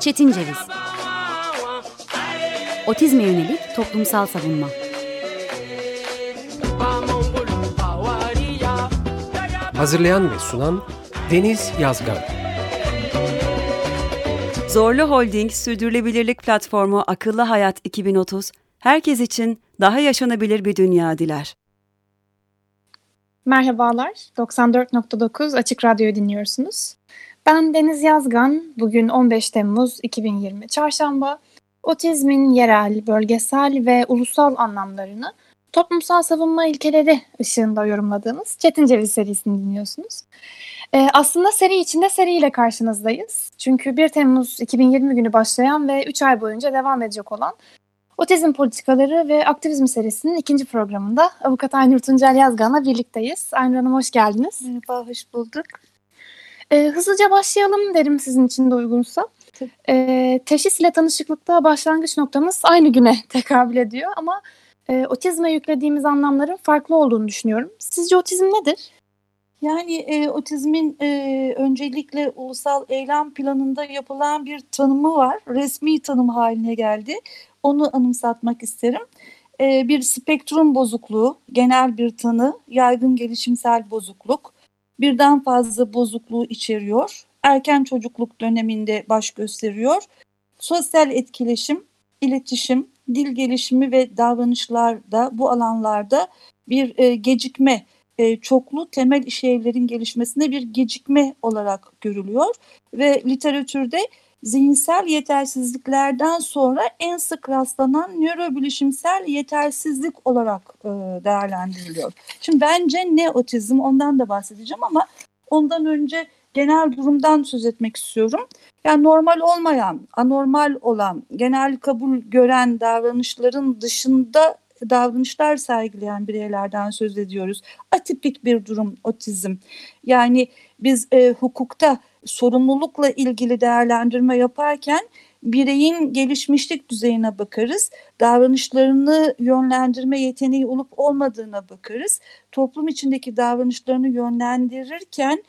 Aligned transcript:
Çetin 0.00 0.32
Ceviz. 0.32 0.58
Otizme 2.86 3.22
yönelik 3.22 3.60
toplumsal 3.76 4.26
savunma. 4.26 4.66
Hazırlayan 9.76 10.30
ve 10.30 10.38
sunan 10.38 10.82
Deniz 11.30 11.72
Yazgan. 11.80 12.18
Zorlu 14.68 15.02
Holding 15.02 15.52
Sürdürülebilirlik 15.52 16.42
Platformu 16.42 17.04
Akıllı 17.06 17.42
Hayat 17.42 17.80
2030, 17.84 18.52
herkes 18.78 19.20
için 19.20 19.60
daha 19.80 19.98
yaşanabilir 19.98 20.64
bir 20.64 20.76
dünya 20.76 21.18
diler. 21.18 21.56
Merhabalar, 23.44 24.12
94.9 24.36 25.56
Açık 25.56 25.84
Radyo'yu 25.84 26.14
dinliyorsunuz. 26.14 26.94
Ben 27.46 27.74
Deniz 27.74 28.02
Yazgan, 28.02 28.62
bugün 28.78 29.08
15 29.08 29.50
Temmuz 29.50 29.98
2020 30.02 30.68
Çarşamba. 30.68 31.38
Otizmin 31.82 32.50
yerel, 32.50 33.06
bölgesel 33.06 33.86
ve 33.86 34.04
ulusal 34.08 34.54
anlamlarını 34.56 35.32
toplumsal 35.72 36.22
savunma 36.22 36.66
ilkeleri 36.66 37.22
ışığında 37.40 37.86
yorumladığımız 37.86 38.56
Çetin 38.58 38.86
Ceviz 38.86 39.10
serisini 39.12 39.58
dinliyorsunuz. 39.58 40.22
Ee, 40.94 41.08
aslında 41.12 41.52
seri 41.52 41.76
içinde 41.76 42.08
seriyle 42.08 42.50
karşınızdayız. 42.50 43.50
Çünkü 43.58 43.96
1 43.96 44.08
Temmuz 44.08 44.60
2020 44.60 45.14
günü 45.14 45.32
başlayan 45.32 45.88
ve 45.88 46.04
3 46.04 46.22
ay 46.22 46.40
boyunca 46.40 46.72
devam 46.72 47.02
edecek 47.02 47.32
olan 47.32 47.54
Otizm 48.18 48.52
Politikaları 48.52 49.28
ve 49.28 49.46
Aktivizm 49.46 49.86
serisinin 49.86 50.36
ikinci 50.36 50.64
programında 50.64 51.30
Avukat 51.44 51.74
Aynur 51.74 51.98
Tuncel 51.98 52.36
Yazgan'la 52.36 52.84
birlikteyiz. 52.84 53.50
Aynur 53.52 53.76
Hanım 53.76 53.94
hoş 53.94 54.10
geldiniz. 54.10 54.62
Merhaba, 54.62 55.08
hoş 55.08 55.32
bulduk. 55.34 55.66
Ee, 56.72 56.88
hızlıca 56.88 57.30
başlayalım 57.30 57.94
derim 57.94 58.20
sizin 58.20 58.46
için 58.46 58.70
de 58.70 58.74
uygunsa. 58.74 59.26
Ee, 59.88 60.40
teşhis 60.46 60.80
ile 60.80 60.90
tanışıklıkta 60.90 61.64
başlangıç 61.64 62.18
noktamız 62.18 62.60
aynı 62.64 62.88
güne 62.88 63.16
tekabül 63.28 63.76
ediyor 63.76 64.12
ama 64.16 64.42
e, 64.88 65.06
otizme 65.06 65.52
yüklediğimiz 65.52 66.04
anlamların 66.04 66.58
farklı 66.62 66.96
olduğunu 66.96 67.28
düşünüyorum. 67.28 67.72
Sizce 67.78 68.16
otizm 68.16 68.44
nedir? 68.44 68.90
Yani 69.62 69.96
e, 69.96 70.28
otizmin 70.30 70.96
e, 71.00 71.54
öncelikle 71.56 72.32
ulusal 72.36 72.84
eylem 72.88 73.34
planında 73.34 73.84
yapılan 73.84 74.46
bir 74.46 74.60
tanımı 74.72 75.14
var. 75.16 75.38
Resmi 75.48 76.00
tanım 76.00 76.28
haline 76.28 76.74
geldi. 76.74 77.14
Onu 77.62 77.96
anımsatmak 77.96 78.62
isterim. 78.62 79.02
E, 79.60 79.88
bir 79.88 80.00
spektrum 80.00 80.74
bozukluğu, 80.74 81.38
genel 81.52 81.98
bir 81.98 82.16
tanı, 82.16 82.58
yaygın 82.68 83.16
gelişimsel 83.16 83.90
bozukluk, 83.90 84.54
birden 85.00 85.42
fazla 85.42 85.94
bozukluğu 85.94 86.44
içeriyor. 86.44 87.24
Erken 87.42 87.84
çocukluk 87.84 88.40
döneminde 88.40 89.04
baş 89.08 89.30
gösteriyor. 89.30 90.02
Sosyal 90.58 91.10
etkileşim, 91.10 91.84
iletişim, 92.20 92.88
dil 93.14 93.28
gelişimi 93.28 93.92
ve 93.92 94.16
davranışlarda 94.16 95.30
bu 95.32 95.50
alanlarda 95.50 96.28
bir 96.68 96.98
e, 96.98 97.14
gecikme, 97.14 97.86
e, 98.18 98.36
çoklu 98.36 98.90
temel 98.90 99.22
işlevlerin 99.22 99.86
gelişmesine 99.86 100.50
bir 100.50 100.62
gecikme 100.62 101.34
olarak 101.42 101.92
görülüyor 102.00 102.54
ve 102.94 103.22
literatürde 103.26 104.08
zihinsel 104.42 105.06
yetersizliklerden 105.06 106.38
sonra 106.38 106.82
en 107.00 107.16
sık 107.16 107.48
rastlanan 107.48 108.20
nörobilişimsel 108.20 109.24
yetersizlik 109.26 110.26
olarak 110.26 110.62
e, 110.84 110.88
değerlendiriliyor. 111.24 112.12
Şimdi 112.40 112.60
bence 112.60 112.98
ne 112.98 113.30
otizm 113.30 113.80
ondan 113.80 114.18
da 114.18 114.28
bahsedeceğim 114.28 114.84
ama 114.84 115.06
ondan 115.50 115.86
önce 115.86 116.26
genel 116.54 116.92
durumdan 116.96 117.42
söz 117.42 117.66
etmek 117.66 117.96
istiyorum. 117.96 118.40
Yani 118.84 119.02
normal 119.02 119.40
olmayan, 119.40 120.00
anormal 120.12 120.76
olan, 120.80 121.22
genel 121.36 121.76
kabul 121.76 122.18
gören 122.18 122.80
davranışların 122.80 123.80
dışında 123.80 124.58
davranışlar 124.90 125.56
sergileyen 125.56 126.26
bireylerden 126.26 126.90
söz 126.90 127.18
ediyoruz. 127.18 127.62
Atipik 127.90 128.44
bir 128.44 128.66
durum 128.66 128.96
otizm. 129.04 129.56
Yani 130.04 130.48
biz 130.80 131.08
e, 131.12 131.30
hukukta 131.30 131.98
sorumlulukla 132.24 133.10
ilgili 133.10 133.60
değerlendirme 133.60 134.36
yaparken 134.36 135.08
bireyin 135.42 136.12
gelişmişlik 136.12 136.88
düzeyine 136.88 137.38
bakarız. 137.38 137.90
Davranışlarını 138.20 139.34
yönlendirme 139.38 140.20
yeteneği 140.20 140.66
olup 140.66 140.98
olmadığına 140.98 141.68
bakarız. 141.68 142.20
Toplum 142.52 142.88
içindeki 142.88 143.36
davranışlarını 143.36 144.08
yönlendirirken 144.08 145.42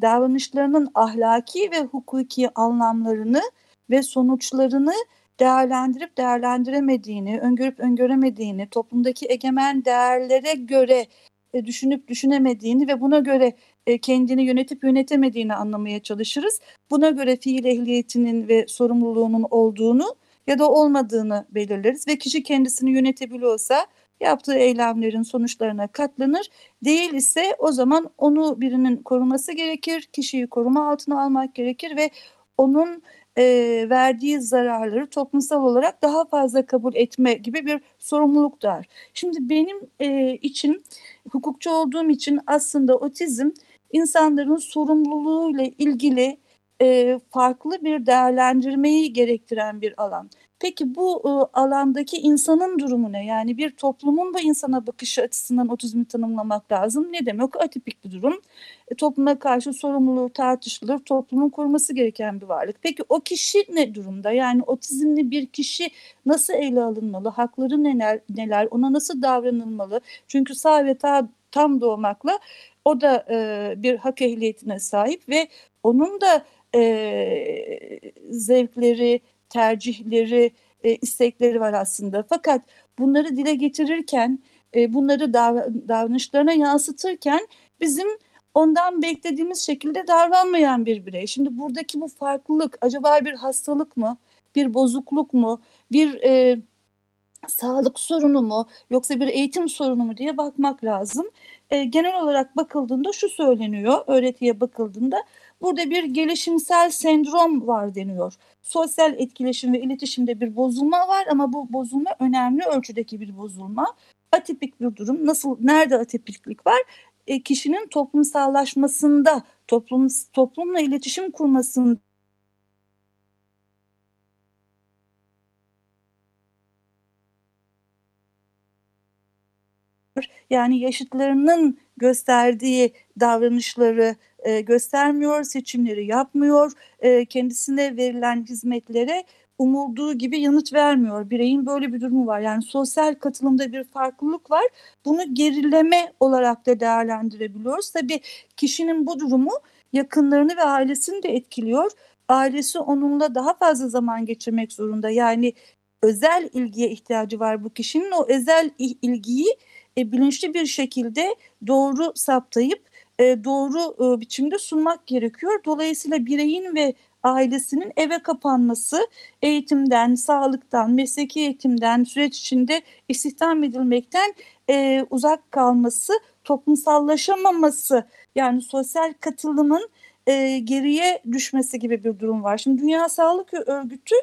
davranışlarının 0.00 0.88
ahlaki 0.94 1.70
ve 1.70 1.80
hukuki 1.80 2.50
anlamlarını 2.54 3.42
ve 3.90 4.02
sonuçlarını 4.02 4.94
değerlendirip 5.40 6.16
değerlendiremediğini, 6.16 7.40
öngörüp 7.40 7.80
öngöremediğini, 7.80 8.68
toplumdaki 8.68 9.26
egemen 9.28 9.84
değerlere 9.84 10.54
göre 10.54 11.06
e, 11.54 11.64
düşünüp 11.66 12.08
düşünemediğini 12.08 12.88
ve 12.88 13.00
buna 13.00 13.18
göre 13.18 13.52
e, 13.86 13.98
kendini 13.98 14.42
yönetip 14.42 14.84
yönetemediğini 14.84 15.54
anlamaya 15.54 16.00
çalışırız. 16.02 16.60
Buna 16.90 17.10
göre 17.10 17.36
fiil 17.36 17.64
ehliyetinin 17.64 18.48
ve 18.48 18.66
sorumluluğunun 18.68 19.46
olduğunu 19.50 20.16
ya 20.46 20.58
da 20.58 20.70
olmadığını 20.70 21.46
belirleriz 21.50 22.08
ve 22.08 22.18
kişi 22.18 22.42
kendisini 22.42 22.90
yönetebiliyorsa 22.90 23.86
yaptığı 24.20 24.54
eylemlerin 24.54 25.22
sonuçlarına 25.22 25.86
katlanır. 25.86 26.50
Değil 26.84 27.12
ise 27.12 27.56
o 27.58 27.72
zaman 27.72 28.10
onu 28.18 28.60
birinin 28.60 28.96
koruması 28.96 29.52
gerekir, 29.52 30.08
kişiyi 30.12 30.46
koruma 30.46 30.90
altına 30.90 31.22
almak 31.22 31.54
gerekir 31.54 31.96
ve 31.96 32.10
onun 32.58 33.02
e, 33.40 33.86
verdiği 33.90 34.40
zararları 34.40 35.10
toplumsal 35.10 35.64
olarak 35.64 36.02
daha 36.02 36.24
fazla 36.24 36.66
kabul 36.66 36.94
etme 36.94 37.34
gibi 37.34 37.66
bir 37.66 37.80
sorumluluk 37.98 38.64
var. 38.64 38.86
Şimdi 39.14 39.38
benim 39.40 39.78
e, 40.00 40.34
için 40.34 40.84
hukukçu 41.30 41.70
olduğum 41.70 42.10
için 42.10 42.40
aslında 42.46 42.96
otizm 42.96 43.50
insanların 43.92 44.56
sorumluluğuyla 44.56 45.64
ilgili 45.78 46.38
e, 46.82 47.18
farklı 47.30 47.84
bir 47.84 48.06
değerlendirmeyi 48.06 49.12
gerektiren 49.12 49.80
bir 49.80 50.02
alan. 50.02 50.30
Peki 50.60 50.94
bu 50.94 51.22
e, 51.24 51.30
alandaki 51.60 52.16
insanın 52.16 52.78
durumu 52.78 53.12
ne? 53.12 53.26
Yani 53.26 53.56
bir 53.58 53.70
toplumun 53.70 54.34
da 54.34 54.40
insana 54.40 54.86
bakış 54.86 55.18
açısından 55.18 55.68
otizmi 55.68 56.04
tanımlamak 56.04 56.72
lazım. 56.72 57.12
Ne 57.12 57.26
demek? 57.26 57.56
Atipik 57.60 58.04
bir 58.04 58.10
durum. 58.10 58.40
E, 58.88 58.94
topluma 58.94 59.38
karşı 59.38 59.72
sorumluluğu 59.72 60.28
tartışılır. 60.32 60.98
Toplumun 60.98 61.48
koruması 61.48 61.94
gereken 61.94 62.40
bir 62.40 62.46
varlık. 62.46 62.76
Peki 62.82 63.02
o 63.08 63.20
kişi 63.20 63.58
ne 63.72 63.94
durumda? 63.94 64.32
Yani 64.32 64.62
otizmli 64.62 65.30
bir 65.30 65.46
kişi 65.46 65.90
nasıl 66.26 66.54
ele 66.54 66.82
alınmalı? 66.82 67.28
Hakları 67.28 67.84
neler? 67.84 68.20
neler? 68.36 68.68
Ona 68.70 68.92
nasıl 68.92 69.22
davranılmalı? 69.22 70.00
Çünkü 70.28 70.54
sağ 70.54 70.84
ve 70.84 70.94
ta, 70.94 71.28
tam 71.52 71.80
doğmakla 71.80 72.38
o 72.84 73.00
da 73.00 73.26
e, 73.30 73.74
bir 73.82 73.96
hak 73.96 74.22
ehliyetine 74.22 74.80
sahip 74.80 75.28
ve 75.28 75.48
onun 75.82 76.20
da 76.20 76.44
e, 76.74 78.00
zevkleri, 78.30 79.20
tercihleri, 79.50 80.52
e, 80.84 80.96
istekleri 80.96 81.60
var 81.60 81.72
aslında. 81.72 82.24
Fakat 82.28 82.62
bunları 82.98 83.36
dile 83.36 83.54
getirirken, 83.54 84.38
e, 84.74 84.94
bunları 84.94 85.24
dav- 85.24 85.88
davranışlarına 85.88 86.52
yansıtırken 86.52 87.40
bizim 87.80 88.08
ondan 88.54 89.02
beklediğimiz 89.02 89.60
şekilde 89.66 90.06
davranmayan 90.06 90.86
bir 90.86 91.06
birey. 91.06 91.26
Şimdi 91.26 91.58
buradaki 91.58 92.00
bu 92.00 92.08
farklılık 92.08 92.78
acaba 92.80 93.20
bir 93.24 93.32
hastalık 93.34 93.96
mı, 93.96 94.16
bir 94.54 94.74
bozukluk 94.74 95.34
mu, 95.34 95.60
bir 95.92 96.14
e, 96.22 96.60
sağlık 97.48 98.00
sorunu 98.00 98.42
mu 98.42 98.66
yoksa 98.90 99.20
bir 99.20 99.28
eğitim 99.28 99.68
sorunu 99.68 100.04
mu 100.04 100.16
diye 100.16 100.36
bakmak 100.36 100.84
lazım. 100.84 101.26
E, 101.70 101.84
genel 101.84 102.22
olarak 102.22 102.56
bakıldığında 102.56 103.12
şu 103.12 103.28
söyleniyor, 103.28 104.04
öğretiye 104.06 104.60
bakıldığında 104.60 105.24
burada 105.62 105.90
bir 105.90 106.04
gelişimsel 106.04 106.90
sendrom 106.90 107.66
var 107.66 107.94
deniyor. 107.94 108.34
Sosyal 108.62 109.14
etkileşim 109.18 109.72
ve 109.72 109.80
iletişimde 109.80 110.40
bir 110.40 110.56
bozulma 110.56 111.08
var 111.08 111.26
ama 111.30 111.52
bu 111.52 111.72
bozulma 111.72 112.10
önemli 112.18 112.64
ölçüdeki 112.64 113.20
bir 113.20 113.38
bozulma. 113.38 113.96
Atipik 114.32 114.80
bir 114.80 114.96
durum. 114.96 115.26
Nasıl, 115.26 115.56
nerede 115.60 115.96
atipiklik 115.98 116.66
var? 116.66 116.80
E, 117.26 117.42
kişinin 117.42 117.88
toplumsallaşmasında, 117.88 119.42
toplum, 119.68 120.08
toplumla 120.32 120.80
iletişim 120.80 121.30
kurmasında 121.30 121.98
Yani 130.50 130.78
yaşıtlarının 130.78 131.78
gösterdiği 131.96 132.92
davranışları 133.20 134.16
e, 134.38 134.60
göstermiyor, 134.60 135.44
seçimleri 135.44 136.06
yapmıyor, 136.06 136.72
e, 137.00 137.24
kendisine 137.24 137.96
verilen 137.96 138.44
hizmetlere 138.44 139.24
umulduğu 139.58 140.12
gibi 140.12 140.40
yanıt 140.40 140.72
vermiyor. 140.72 141.30
Bireyin 141.30 141.66
böyle 141.66 141.92
bir 141.92 142.00
durumu 142.00 142.26
var. 142.26 142.40
Yani 142.40 142.62
sosyal 142.62 143.14
katılımda 143.14 143.72
bir 143.72 143.84
farklılık 143.84 144.50
var. 144.50 144.64
Bunu 145.04 145.34
gerileme 145.34 146.12
olarak 146.20 146.66
da 146.66 146.80
değerlendirebiliyoruz. 146.80 147.90
Tabii 147.90 148.20
kişinin 148.56 149.06
bu 149.06 149.20
durumu 149.20 149.52
yakınlarını 149.92 150.56
ve 150.56 150.62
ailesini 150.62 151.22
de 151.22 151.28
etkiliyor. 151.28 151.90
Ailesi 152.28 152.78
onunla 152.78 153.34
daha 153.34 153.54
fazla 153.54 153.88
zaman 153.88 154.26
geçirmek 154.26 154.72
zorunda. 154.72 155.10
Yani 155.10 155.52
özel 156.02 156.48
ilgiye 156.52 156.90
ihtiyacı 156.90 157.40
var 157.40 157.64
bu 157.64 157.70
kişinin. 157.70 158.10
O 158.10 158.26
özel 158.28 158.70
ilgiyi 158.78 159.56
e, 159.98 160.12
bilinçli 160.12 160.54
bir 160.54 160.66
şekilde 160.66 161.36
doğru 161.66 162.12
saptayıp 162.14 162.82
e, 163.18 163.44
doğru 163.44 164.14
e, 164.16 164.20
biçimde 164.20 164.58
sunmak 164.58 165.06
gerekiyor. 165.06 165.60
Dolayısıyla 165.64 166.26
bireyin 166.26 166.74
ve 166.74 166.94
ailesinin 167.22 167.92
eve 167.96 168.18
kapanması, 168.18 169.08
eğitimden, 169.42 170.14
sağlıktan, 170.14 170.90
mesleki 170.90 171.40
eğitimden, 171.40 172.04
süreç 172.04 172.38
içinde 172.38 172.82
istihdam 173.08 173.64
edilmekten 173.64 174.34
e, 174.70 175.06
uzak 175.10 175.52
kalması, 175.52 176.12
toplumsallaşamaması 176.44 178.06
yani 178.34 178.62
sosyal 178.62 179.14
katılımın 179.20 179.88
e, 180.26 180.58
geriye 180.58 181.22
düşmesi 181.32 181.78
gibi 181.78 182.04
bir 182.04 182.18
durum 182.18 182.42
var. 182.42 182.58
Şimdi 182.58 182.82
Dünya 182.82 183.08
Sağlık 183.08 183.54
Örgütü 183.54 184.14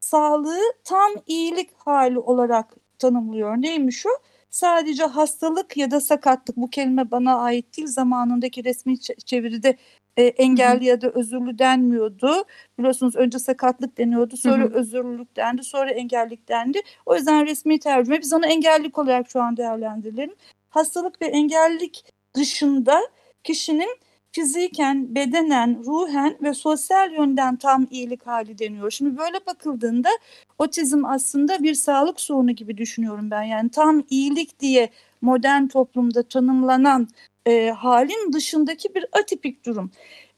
sağlığı 0.00 0.72
tam 0.84 1.10
iyilik 1.26 1.70
hali 1.76 2.18
olarak 2.18 2.76
tanımlıyor. 2.98 3.56
Neymiş 3.56 4.06
o? 4.06 4.10
Sadece 4.50 5.04
hastalık 5.04 5.76
ya 5.76 5.90
da 5.90 6.00
sakatlık 6.00 6.56
bu 6.56 6.70
kelime 6.70 7.10
bana 7.10 7.38
ait 7.38 7.76
değil 7.76 7.88
zamanındaki 7.88 8.64
resmi 8.64 9.00
çeviride 9.00 9.76
e, 10.16 10.22
engelli 10.22 10.84
ya 10.84 11.00
da 11.00 11.10
özürlü 11.10 11.58
denmiyordu. 11.58 12.44
Biliyorsunuz 12.78 13.16
önce 13.16 13.38
sakatlık 13.38 13.98
deniyordu 13.98 14.36
sonra 14.36 14.64
hı 14.64 14.68
hı. 14.68 14.74
özürlülük 14.74 15.36
dendi 15.36 15.64
sonra 15.64 15.90
engellik 15.90 16.48
dendi. 16.48 16.80
O 17.06 17.14
yüzden 17.14 17.46
resmi 17.46 17.78
tercüme 17.78 18.20
biz 18.20 18.32
onu 18.32 18.46
engellik 18.46 18.98
olarak 18.98 19.30
şu 19.30 19.42
an 19.42 19.56
değerlendirelim. 19.56 20.34
Hastalık 20.70 21.22
ve 21.22 21.26
engellilik 21.26 22.04
dışında 22.34 23.00
kişinin 23.44 23.98
fiziken, 24.32 25.14
bedenen, 25.14 25.82
ruhen 25.86 26.36
ve 26.42 26.54
sosyal 26.54 27.12
yönden 27.12 27.56
tam 27.56 27.86
iyilik 27.90 28.26
hali 28.26 28.58
deniyor. 28.58 28.90
Şimdi 28.90 29.18
böyle 29.18 29.46
bakıldığında 29.46 30.08
otizm 30.58 31.04
aslında 31.04 31.62
bir 31.62 31.74
sağlık 31.74 32.20
sorunu 32.20 32.50
gibi 32.50 32.78
düşünüyorum 32.78 33.30
ben. 33.30 33.42
Yani 33.42 33.70
tam 33.70 34.02
iyilik 34.10 34.60
diye 34.60 34.90
modern 35.20 35.66
toplumda 35.66 36.22
tanımlanan 36.22 37.08
e, 37.46 37.70
halin 37.70 38.32
dışındaki 38.32 38.94
bir 38.94 39.04
atipik 39.12 39.66
durum. 39.66 39.90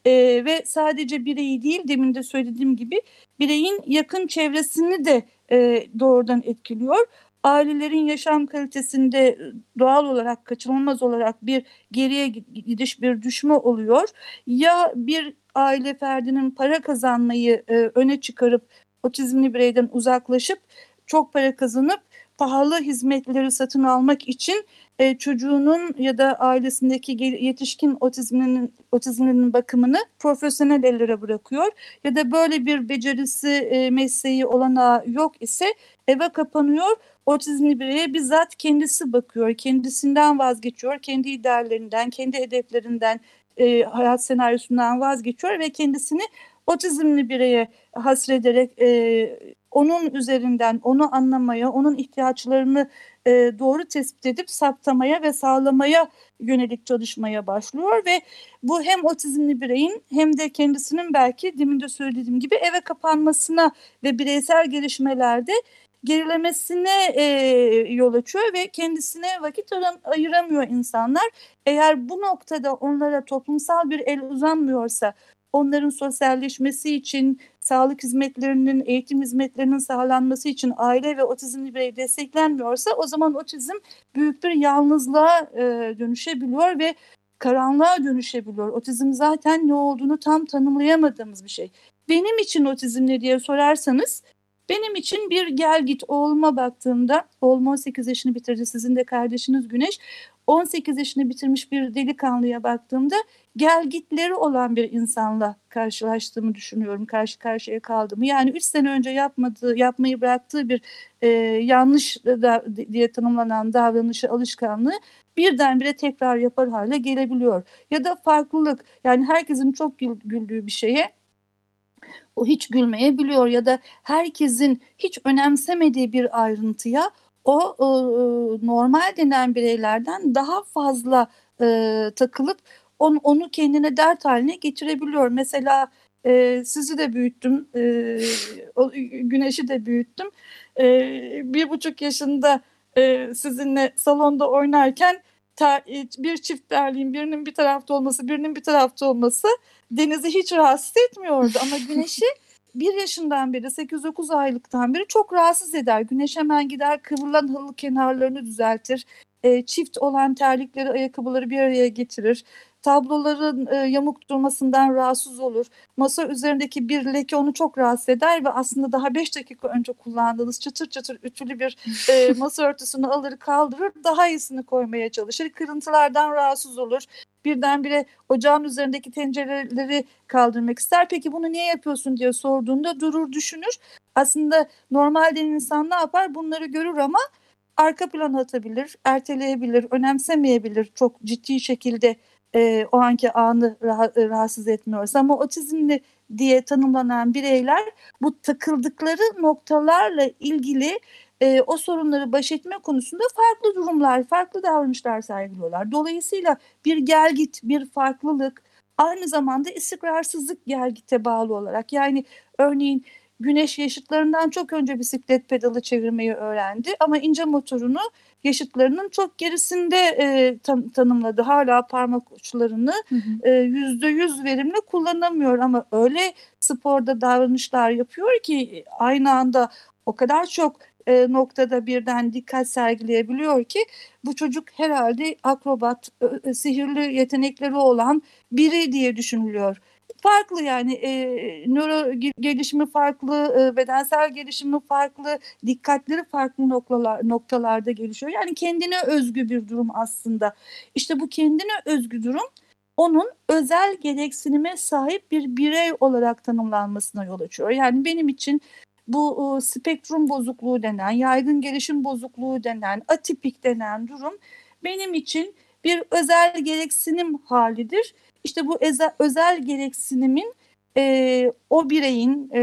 E, 0.05 0.11
ve 0.45 0.63
sadece 0.65 1.25
bireyi 1.25 1.63
değil 1.63 1.81
demin 1.87 2.15
de 2.15 2.23
söylediğim 2.23 2.75
gibi 2.75 3.01
bireyin 3.39 3.79
yakın 3.87 4.27
çevresini 4.27 5.05
de 5.05 5.23
e, 5.51 5.87
doğrudan 5.99 6.41
etkiliyor 6.45 7.07
ailelerin 7.43 8.05
yaşam 8.05 8.45
kalitesinde 8.47 9.39
doğal 9.79 10.05
olarak 10.05 10.45
kaçınılmaz 10.45 11.03
olarak 11.03 11.45
bir 11.45 11.65
geriye 11.91 12.27
gidiş 12.27 13.01
bir 13.01 13.21
düşme 13.21 13.53
oluyor. 13.53 14.09
Ya 14.47 14.91
bir 14.95 15.33
aile 15.55 15.93
ferdinin 15.97 16.51
para 16.51 16.81
kazanmayı 16.81 17.63
e, 17.67 17.75
öne 17.95 18.21
çıkarıp 18.21 18.67
otizmli 19.03 19.53
bireyden 19.53 19.89
uzaklaşıp 19.91 20.59
çok 21.07 21.33
para 21.33 21.55
kazanıp 21.55 21.99
pahalı 22.37 22.81
hizmetleri 22.81 23.51
satın 23.51 23.83
almak 23.83 24.27
için 24.27 24.65
e, 24.99 25.17
çocuğunun 25.17 25.95
ya 25.97 26.17
da 26.17 26.33
ailesindeki 26.39 27.11
yetişkin 27.41 27.97
otizminin 28.01 28.73
otizminin 28.91 29.53
bakımını 29.53 29.97
profesyonel 30.19 30.83
ellere 30.83 31.21
bırakıyor 31.21 31.71
ya 32.03 32.15
da 32.15 32.31
böyle 32.31 32.65
bir 32.65 32.89
becerisi 32.89 33.49
e, 33.49 33.89
mesleği 33.89 34.45
olana 34.45 35.03
yok 35.07 35.41
ise 35.41 35.65
eve 36.07 36.29
kapanıyor 36.29 36.97
otizmli 37.25 37.79
bireye 37.79 38.13
bizzat 38.13 38.55
kendisi 38.55 39.13
bakıyor, 39.13 39.53
kendisinden 39.53 40.39
vazgeçiyor, 40.39 40.99
kendi 40.99 41.29
ideallerinden, 41.29 42.09
kendi 42.09 42.37
hedeflerinden, 42.37 43.19
e, 43.57 43.83
hayat 43.83 44.23
senaryosundan 44.25 44.99
vazgeçiyor 44.99 45.59
ve 45.59 45.69
kendisini 45.69 46.21
otizmli 46.67 47.29
bireye 47.29 47.67
hasrederek 47.93 48.81
e, 48.81 49.39
onun 49.71 50.11
üzerinden 50.13 50.79
onu 50.83 51.15
anlamaya, 51.15 51.71
onun 51.71 51.95
ihtiyaçlarını 51.95 52.89
e, 53.27 53.31
doğru 53.59 53.85
tespit 53.85 54.25
edip 54.25 54.49
saptamaya 54.49 55.21
ve 55.21 55.33
sağlamaya 55.33 56.09
yönelik 56.39 56.85
çalışmaya 56.85 57.47
başlıyor 57.47 58.05
ve 58.05 58.21
bu 58.63 58.83
hem 58.83 59.05
otizmli 59.05 59.61
bireyin 59.61 60.03
hem 60.09 60.37
de 60.37 60.49
kendisinin 60.49 61.13
belki 61.13 61.57
demin 61.57 61.79
de 61.79 61.89
söylediğim 61.89 62.39
gibi 62.39 62.55
eve 62.55 62.81
kapanmasına 62.81 63.71
ve 64.03 64.19
bireysel 64.19 64.69
gelişmelerde 64.69 65.51
gerilemesine 66.03 67.05
e, 67.15 67.23
yol 67.93 68.13
açıyor 68.13 68.53
ve 68.53 68.67
kendisine 68.67 69.41
vakit 69.41 69.71
ayıramıyor 70.03 70.67
insanlar. 70.67 71.29
Eğer 71.65 72.09
bu 72.09 72.21
noktada 72.21 72.73
onlara 72.73 73.25
toplumsal 73.25 73.89
bir 73.89 73.99
el 73.99 74.21
uzanmıyorsa, 74.21 75.13
onların 75.53 75.89
sosyalleşmesi 75.89 76.95
için, 76.95 77.39
sağlık 77.59 78.03
hizmetlerinin, 78.03 78.83
eğitim 78.85 79.21
hizmetlerinin 79.21 79.77
sağlanması 79.77 80.49
için 80.49 80.73
aile 80.77 81.17
ve 81.17 81.23
otizmli 81.23 81.75
birey 81.75 81.95
desteklenmiyorsa 81.95 82.91
o 82.97 83.07
zaman 83.07 83.33
otizm 83.33 83.73
büyük 84.15 84.43
bir 84.43 84.51
yalnızlığa 84.51 85.39
e, 85.39 85.95
dönüşebiliyor 85.99 86.79
ve 86.79 86.95
karanlığa 87.39 88.03
dönüşebiliyor. 88.03 88.69
Otizm 88.69 89.13
zaten 89.13 89.67
ne 89.67 89.73
olduğunu 89.73 90.19
tam 90.19 90.45
tanımlayamadığımız 90.45 91.43
bir 91.43 91.49
şey. 91.49 91.71
Benim 92.09 92.39
için 92.39 92.65
otizm 92.65 93.07
ne 93.07 93.21
diye 93.21 93.39
sorarsanız 93.39 94.23
benim 94.69 94.95
için 94.95 95.29
bir 95.29 95.47
gel 95.47 95.85
git 95.85 96.03
oğluma 96.07 96.55
baktığımda, 96.55 97.25
oğlum 97.41 97.67
18 97.67 98.07
yaşını 98.07 98.35
bitirdi 98.35 98.65
sizin 98.65 98.95
de 98.95 99.03
kardeşiniz 99.03 99.67
Güneş. 99.67 99.99
18 100.47 100.97
yaşını 100.97 101.29
bitirmiş 101.29 101.71
bir 101.71 101.95
delikanlıya 101.95 102.63
baktığımda 102.63 103.15
gel 103.57 103.89
gitleri 103.89 104.33
olan 104.33 104.75
bir 104.75 104.91
insanla 104.91 105.55
karşılaştığımı 105.69 106.55
düşünüyorum. 106.55 107.05
Karşı 107.05 107.39
karşıya 107.39 107.79
kaldığımı. 107.79 108.25
Yani 108.25 108.49
3 108.49 108.63
sene 108.63 108.89
önce 108.89 109.09
yapmadığı, 109.09 109.77
yapmayı 109.77 110.21
bıraktığı 110.21 110.69
bir 110.69 110.81
e, 111.21 111.27
yanlış 111.63 112.25
da, 112.25 112.63
diye 112.91 113.11
tanımlanan 113.11 113.73
davranışı, 113.73 114.29
alışkanlığı 114.29 114.93
birdenbire 115.37 115.93
tekrar 115.95 116.37
yapar 116.37 116.69
hale 116.69 116.97
gelebiliyor. 116.97 117.63
Ya 117.91 118.03
da 118.03 118.15
farklılık 118.15 118.85
yani 119.03 119.25
herkesin 119.25 119.71
çok 119.71 119.99
güldüğü 119.99 120.65
bir 120.65 120.71
şeye 120.71 121.13
o 122.35 122.45
hiç 122.45 122.67
gülmeyebiliyor 122.67 123.47
ya 123.47 123.65
da 123.65 123.79
herkesin 124.03 124.81
hiç 124.97 125.19
önemsemediği 125.25 126.13
bir 126.13 126.43
ayrıntıya 126.43 127.11
o 127.45 127.75
e, 127.79 127.85
normal 128.65 129.17
denen 129.17 129.55
bireylerden 129.55 130.35
daha 130.35 130.63
fazla 130.63 131.27
e, 131.61 131.65
takılıp 132.15 132.57
onu, 132.99 133.19
onu 133.23 133.49
kendine 133.49 133.97
dert 133.97 134.25
haline 134.25 134.55
getirebiliyor. 134.55 135.27
Mesela 135.27 135.87
e, 136.25 136.63
sizi 136.65 136.97
de 136.97 137.13
büyüttüm, 137.13 137.67
e, 137.75 138.19
o, 138.75 138.91
Güneş'i 139.21 139.67
de 139.67 139.85
büyüttüm. 139.85 140.27
E, 140.79 140.83
bir 141.53 141.69
buçuk 141.69 142.01
yaşında 142.01 142.61
e, 142.97 143.33
sizinle 143.35 143.93
salonda 143.95 144.49
oynarken 144.49 145.21
e, 145.61 146.07
bir 146.17 146.37
çift 146.37 146.71
berliğin 146.71 147.13
birinin 147.13 147.45
bir 147.45 147.53
tarafta 147.53 147.93
olması, 147.93 148.27
birinin 148.27 148.55
bir 148.55 148.63
tarafta 148.63 149.05
olması 149.05 149.47
Deniz'i 149.91 150.29
hiç 150.29 150.53
rahatsız 150.53 150.93
etmiyordu 151.09 151.57
ama 151.61 151.77
Güneş'i 151.87 152.25
bir 152.75 152.93
yaşından 152.93 153.53
beri 153.53 153.65
8-9 153.65 154.35
aylıktan 154.35 154.93
beri 154.93 155.05
çok 155.07 155.33
rahatsız 155.33 155.75
eder. 155.75 156.01
Güneş 156.01 156.37
hemen 156.37 156.67
gider 156.67 157.01
kıvrılan 157.01 157.47
halı 157.47 157.75
kenarlarını 157.75 158.45
düzeltir. 158.45 159.05
E, 159.43 159.65
çift 159.65 159.97
olan 159.97 160.35
terlikleri, 160.35 160.89
ayakkabıları 160.89 161.49
bir 161.49 161.59
araya 161.59 161.87
getirir 161.87 162.43
tabloların 162.83 163.67
e, 163.67 163.75
yamuk 163.75 164.29
durmasından 164.29 164.95
rahatsız 164.95 165.39
olur. 165.39 165.65
Masa 165.97 166.27
üzerindeki 166.27 166.89
bir 166.89 167.05
leke 167.05 167.35
onu 167.35 167.53
çok 167.53 167.77
rahatsız 167.77 168.09
eder 168.09 168.45
ve 168.45 168.49
aslında 168.49 168.91
daha 168.91 169.15
5 169.15 169.35
dakika 169.35 169.67
önce 169.67 169.93
kullandığınız 169.93 170.59
çıtır 170.59 170.85
çıtır 170.89 171.19
ütülü 171.23 171.59
bir 171.59 171.77
e, 172.09 172.33
masa 172.37 172.63
örtüsünü 172.63 173.07
alır 173.07 173.37
kaldırır 173.37 173.91
daha 174.03 174.27
iyisini 174.27 174.63
koymaya 174.63 175.09
çalışır. 175.11 175.49
Kırıntılardan 175.49 176.31
rahatsız 176.31 176.77
olur. 176.77 177.03
Birdenbire 177.45 178.05
ocağın 178.29 178.63
üzerindeki 178.63 179.11
tencereleri 179.11 180.05
kaldırmak 180.27 180.79
ister. 180.79 181.09
Peki 181.09 181.31
bunu 181.31 181.51
niye 181.51 181.65
yapıyorsun 181.65 182.17
diye 182.17 182.33
sorduğunda 182.33 182.99
durur 182.99 183.31
düşünür. 183.31 183.77
Aslında 184.15 184.67
normalde 184.91 185.41
insan 185.41 185.89
ne 185.89 185.95
yapar 185.95 186.35
bunları 186.35 186.65
görür 186.65 186.97
ama 186.97 187.19
arka 187.77 188.07
plana 188.09 188.39
atabilir, 188.39 188.95
erteleyebilir, 189.05 189.87
önemsemeyebilir 189.91 190.91
çok 190.95 191.23
ciddi 191.23 191.59
şekilde 191.59 192.15
e, 192.55 192.85
o 192.91 192.97
anki 192.97 193.31
anı 193.31 193.77
rah 193.83 194.17
rahatsız 194.17 194.67
etmiyorsa 194.67 195.19
ama 195.19 195.37
otizmli 195.39 196.01
diye 196.37 196.61
tanımlanan 196.61 197.33
bireyler 197.33 197.83
bu 198.21 198.41
takıldıkları 198.41 199.41
noktalarla 199.41 200.29
ilgili 200.39 200.99
e, 201.41 201.61
o 201.61 201.77
sorunları 201.77 202.31
baş 202.31 202.51
etme 202.51 202.75
konusunda 202.83 203.23
farklı 203.35 203.75
durumlar, 203.75 204.23
farklı 204.23 204.63
davranışlar 204.63 205.21
sergiliyorlar. 205.21 205.91
Dolayısıyla 205.91 206.57
bir 206.85 206.97
gelgit, 206.97 207.59
bir 207.63 207.85
farklılık 207.85 208.63
aynı 208.97 209.27
zamanda 209.27 209.69
istikrarsızlık 209.69 210.65
gelgite 210.65 211.25
bağlı 211.25 211.55
olarak 211.55 211.93
yani 211.93 212.25
örneğin 212.57 213.05
Güneş 213.39 213.79
yaşıtlarından 213.79 214.49
çok 214.49 214.73
önce 214.73 214.99
bisiklet 214.99 215.49
pedalı 215.49 215.81
çevirmeyi 215.81 216.33
öğrendi 216.33 216.89
ama 216.99 217.17
ince 217.17 217.45
motorunu 217.45 217.99
yaşıtlarının 218.43 219.09
çok 219.09 219.37
gerisinde 219.37 219.97
e, 219.97 220.57
tan 220.57 220.89
tanımladı. 220.89 221.41
Hala 221.41 221.87
parmak 221.87 222.31
uçlarını 222.31 222.93
yüzde 223.65 224.07
yüz 224.07 224.43
verimli 224.43 224.81
kullanamıyor. 224.87 225.59
Ama 225.59 225.85
öyle 225.91 226.33
sporda 226.59 227.21
davranışlar 227.21 227.89
yapıyor 227.89 228.39
ki 228.43 228.85
aynı 228.99 229.31
anda 229.31 229.69
o 230.05 230.15
kadar 230.15 230.45
çok 230.45 230.75
e, 231.07 231.27
noktada 231.29 231.85
birden 231.85 232.33
dikkat 232.33 232.67
sergileyebiliyor 232.67 233.63
ki 233.63 233.79
bu 234.25 234.35
çocuk 234.35 234.63
herhalde 234.73 235.35
akrobat, 235.43 236.09
e, 236.43 236.53
sihirli 236.53 237.15
yetenekleri 237.15 237.75
olan 237.75 238.21
biri 238.51 238.91
diye 238.91 239.15
düşünülüyor 239.15 239.77
farklı 240.21 240.63
yani 240.63 240.93
e, 240.93 241.09
nöro 241.67 242.13
gelişimi 242.39 242.91
farklı, 242.91 243.55
e, 243.59 243.77
bedensel 243.77 244.33
gelişimi 244.33 244.79
farklı, 244.89 245.39
dikkatleri 245.65 246.23
farklı 246.23 246.69
noktalar, 246.69 247.29
noktalarda 247.29 247.91
gelişiyor. 247.91 248.31
Yani 248.31 248.53
kendine 248.55 249.01
özgü 249.01 249.49
bir 249.49 249.67
durum 249.67 249.87
aslında. 249.93 250.53
İşte 250.95 251.19
bu 251.19 251.27
kendine 251.29 251.73
özgü 251.85 252.23
durum 252.23 252.47
onun 252.97 253.31
özel 253.49 253.97
gereksinime 254.01 254.77
sahip 254.77 255.31
bir 255.31 255.57
birey 255.57 255.91
olarak 255.99 256.43
tanımlanmasına 256.43 257.25
yol 257.25 257.41
açıyor. 257.41 257.69
Yani 257.69 258.05
benim 258.05 258.29
için 258.29 258.61
bu 259.07 259.59
spektrum 259.61 260.29
bozukluğu 260.29 260.83
denen, 260.83 261.11
yaygın 261.11 261.61
gelişim 261.61 262.03
bozukluğu 262.03 262.63
denen, 262.63 263.01
atipik 263.07 263.63
denen 263.63 264.07
durum 264.07 264.33
benim 264.83 265.13
için 265.13 265.55
bir 265.83 266.03
özel 266.11 266.63
gereksinim 266.63 267.37
halidir 267.37 268.15
işte 268.43 268.67
bu 268.67 268.77
özel 269.19 269.65
gereksinimin 269.65 270.53
e, 270.97 271.53
o 271.69 271.89
bireyin 271.89 272.49
e, 272.53 272.59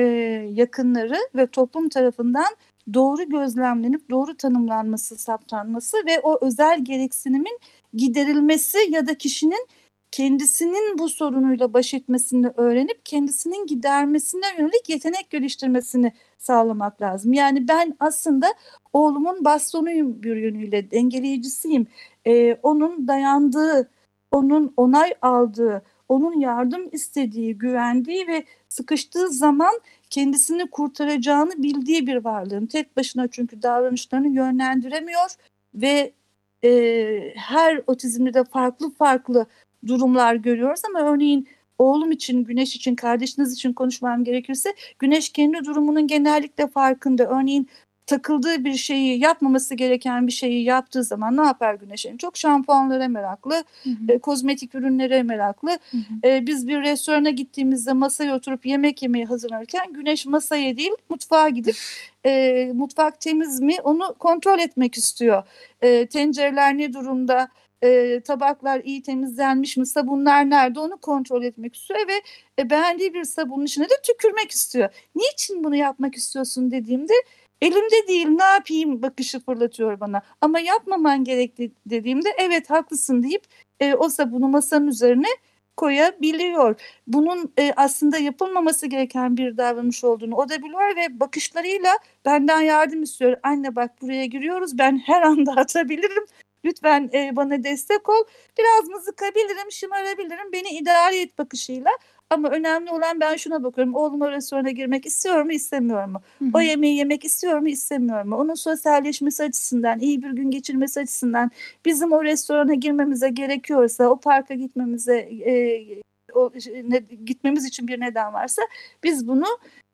yakınları 0.53 1.19
ve 1.35 1.47
toplum 1.47 1.89
tarafından 1.89 2.57
doğru 2.95 3.29
gözlemlenip 3.29 4.11
doğru 4.11 4.37
tanımlanması, 4.37 5.17
saptanması 5.17 5.97
ve 6.07 6.21
o 6.21 6.47
özel 6.47 6.85
gereksinimin 6.85 7.59
giderilmesi 7.95 8.79
ya 8.89 9.07
da 9.07 9.19
kişinin 9.19 9.67
kendisinin 10.11 10.99
bu 10.99 11.09
sorunuyla 11.09 11.73
baş 11.73 11.95
etmesini 11.95 12.47
öğrenip 12.57 13.07
kendisinin 13.07 13.67
gidermesine 13.67 14.47
yönelik 14.59 14.89
yetenek 14.89 15.31
geliştirmesini 15.31 16.13
sağlamak 16.39 17.03
lazım. 17.03 17.33
Yani 17.33 17.69
ben 17.69 17.97
aslında 18.01 18.55
oğlumun 18.93 19.45
bastonuyum 19.45 20.23
bir 20.23 20.37
yönüyle, 20.37 20.91
dengeleyicisiyim. 20.91 21.87
Ee, 22.27 22.59
onun 22.63 23.09
dayandığı, 23.09 23.91
onun 24.31 24.73
onay 24.77 25.15
aldığı, 25.23 25.83
onun 26.09 26.41
yardım 26.41 26.89
istediği, 26.93 27.59
güvendiği 27.59 28.29
ve 28.29 28.45
sıkıştığı 28.69 29.29
zaman 29.29 29.81
kendisini 30.11 30.71
kurtaracağını 30.71 31.63
bildiği 31.63 32.07
bir 32.07 32.17
varlığın. 32.17 32.67
Tek 32.67 32.97
başına 32.97 33.29
çünkü 33.29 33.63
davranışlarını 33.63 34.29
yönlendiremiyor 34.29 35.35
ve 35.75 36.13
e, 36.65 37.33
her 37.37 37.83
otizmde 37.87 38.35
de 38.35 38.45
farklı 38.45 38.91
farklı 38.91 39.47
durumlar 39.87 40.35
görüyoruz 40.35 40.81
ama 40.89 41.01
örneğin 41.01 41.49
oğlum 41.79 42.13
için, 42.13 42.45
Güneş 42.45 42.77
için, 42.77 42.95
kardeşiniz 42.95 43.53
için 43.53 43.73
konuşmam 43.73 44.25
gerekirse 44.25 44.75
Güneş 44.99 45.29
kendi 45.29 45.65
durumunun 45.65 46.07
genellikle 46.07 46.67
farkında. 46.67 47.29
Örneğin 47.29 47.69
takıldığı 48.11 48.65
bir 48.65 48.75
şeyi 48.75 49.21
yapmaması 49.21 49.75
gereken 49.75 50.27
bir 50.27 50.33
şeyi 50.33 50.65
yaptığı 50.65 51.05
zaman 51.05 51.37
ne 51.37 51.43
yapar 51.43 51.75
Güneş 51.75 52.07
en 52.07 52.17
çok? 52.17 52.37
Şampuanlara 52.37 53.09
meraklı, 53.09 53.65
hı 53.85 53.91
hı. 53.91 54.13
E, 54.13 54.19
kozmetik 54.19 54.75
ürünlere 54.75 55.23
meraklı. 55.23 55.71
Hı 55.71 55.97
hı. 55.97 56.29
E, 56.29 56.47
biz 56.47 56.69
bir 56.69 56.83
restorana 56.83 57.31
gittiğimizde 57.31 57.93
masaya 57.93 58.37
oturup 58.37 58.67
yemek 58.67 59.03
yemeye 59.03 59.25
hazırlanırken 59.25 59.93
Güneş 59.93 60.27
masaya 60.27 60.77
değil 60.77 60.91
mutfağa 61.09 61.49
gidip 61.49 61.77
e, 62.27 62.73
mutfak 62.75 63.21
temiz 63.21 63.61
mi 63.61 63.77
onu 63.85 64.15
kontrol 64.19 64.59
etmek 64.59 64.95
istiyor. 64.95 65.43
E, 65.83 66.07
tencereler 66.07 66.79
ne 66.79 66.93
durumda? 66.93 67.49
e, 67.83 68.21
tabaklar 68.21 68.81
iyi 68.85 69.03
temizlenmiş 69.03 69.77
mi, 69.77 69.87
sabunlar 69.87 70.51
nerede 70.51 70.81
onu 70.81 70.97
kontrol 70.97 71.43
etmek 71.43 71.77
istiyor 71.77 72.01
ve 72.09 72.23
e, 72.59 72.71
beğendiği 72.71 73.15
bir 73.15 73.25
sabunun 73.25 73.65
içine 73.65 73.85
de 73.85 73.95
tükürmek 74.03 74.51
istiyor. 74.51 74.89
Niçin 75.15 75.65
bunu 75.65 75.77
yapmak 75.77 76.15
istiyorsun 76.15 76.71
dediğimde 76.71 77.13
Elimde 77.63 78.09
değil 78.09 78.27
ne 78.29 78.45
yapayım 78.45 79.03
bakışı 79.03 79.41
fırlatıyor 79.41 80.01
bana. 80.01 80.23
Ama 80.41 80.61
yapmaman 80.61 81.25
gerekli 81.25 81.73
dediğimde 81.87 82.29
evet 82.39 82.71
haklısın 82.71 83.23
deyip 83.23 83.45
e, 83.81 83.95
o 83.95 84.09
sabunu 84.09 84.49
masanın 84.49 84.87
üzerine 84.87 85.29
koyabiliyor. 85.77 86.81
Bunun 87.07 87.53
e, 87.59 87.73
aslında 87.77 88.19
yapılmaması 88.19 88.87
gereken 88.87 89.37
bir 89.37 89.57
davranış 89.57 90.05
olduğunu 90.05 90.37
o 90.37 90.49
da 90.49 90.63
biliyor 90.63 90.97
ve 90.97 91.21
bakışlarıyla 91.21 91.99
benden 92.25 92.61
yardım 92.61 93.03
istiyor. 93.03 93.37
Anne 93.43 93.77
bak 93.77 94.03
buraya 94.03 94.27
giriyoruz 94.27 94.79
ben 94.79 94.99
her 95.07 95.23
anda 95.23 95.53
atabilirim. 95.53 96.25
Lütfen 96.65 97.11
e, 97.15 97.37
bana 97.37 97.65
destek 97.65 98.09
ol. 98.09 98.25
Biraz 98.59 98.89
mızıkabilirim, 98.89 99.73
şımarabilirim. 99.73 100.53
Beni 100.53 100.69
idare 100.69 101.21
et 101.21 101.39
bakışıyla. 101.39 101.91
Ama 102.31 102.49
önemli 102.49 102.91
olan 102.91 103.21
ben 103.21 103.37
şuna 103.37 103.63
bakıyorum. 103.63 103.95
Oğlum 103.95 104.21
o 104.21 104.31
restorana 104.31 104.71
girmek 104.71 105.07
istiyor 105.07 105.43
mu 105.43 105.53
istemiyor 105.53 106.05
mu? 106.05 106.23
Hı 106.39 106.45
hı. 106.45 106.51
O 106.55 106.61
yemeği 106.61 106.97
yemek 106.97 107.25
istiyor 107.25 107.59
mu 107.59 107.69
istemiyor 107.69 108.23
mu? 108.25 108.37
Onun 108.37 108.55
sosyalleşmesi 108.55 109.43
açısından, 109.43 110.01
iyi 110.01 110.23
bir 110.23 110.31
gün 110.31 110.51
geçirmesi 110.51 111.01
açısından 111.01 111.51
bizim 111.85 112.13
o 112.13 112.25
restorana 112.25 112.75
girmemize 112.75 113.29
gerekiyorsa, 113.29 114.09
o 114.09 114.21
parka 114.21 114.55
gitmemize 114.55 115.19
e, 115.19 115.85
o, 116.35 116.53
ne, 116.85 116.99
gitmemiz 117.27 117.65
için 117.65 117.89
bir 117.89 118.01
neden 118.01 118.33
varsa 118.33 118.63
biz 119.05 119.29
bunu 119.29 119.47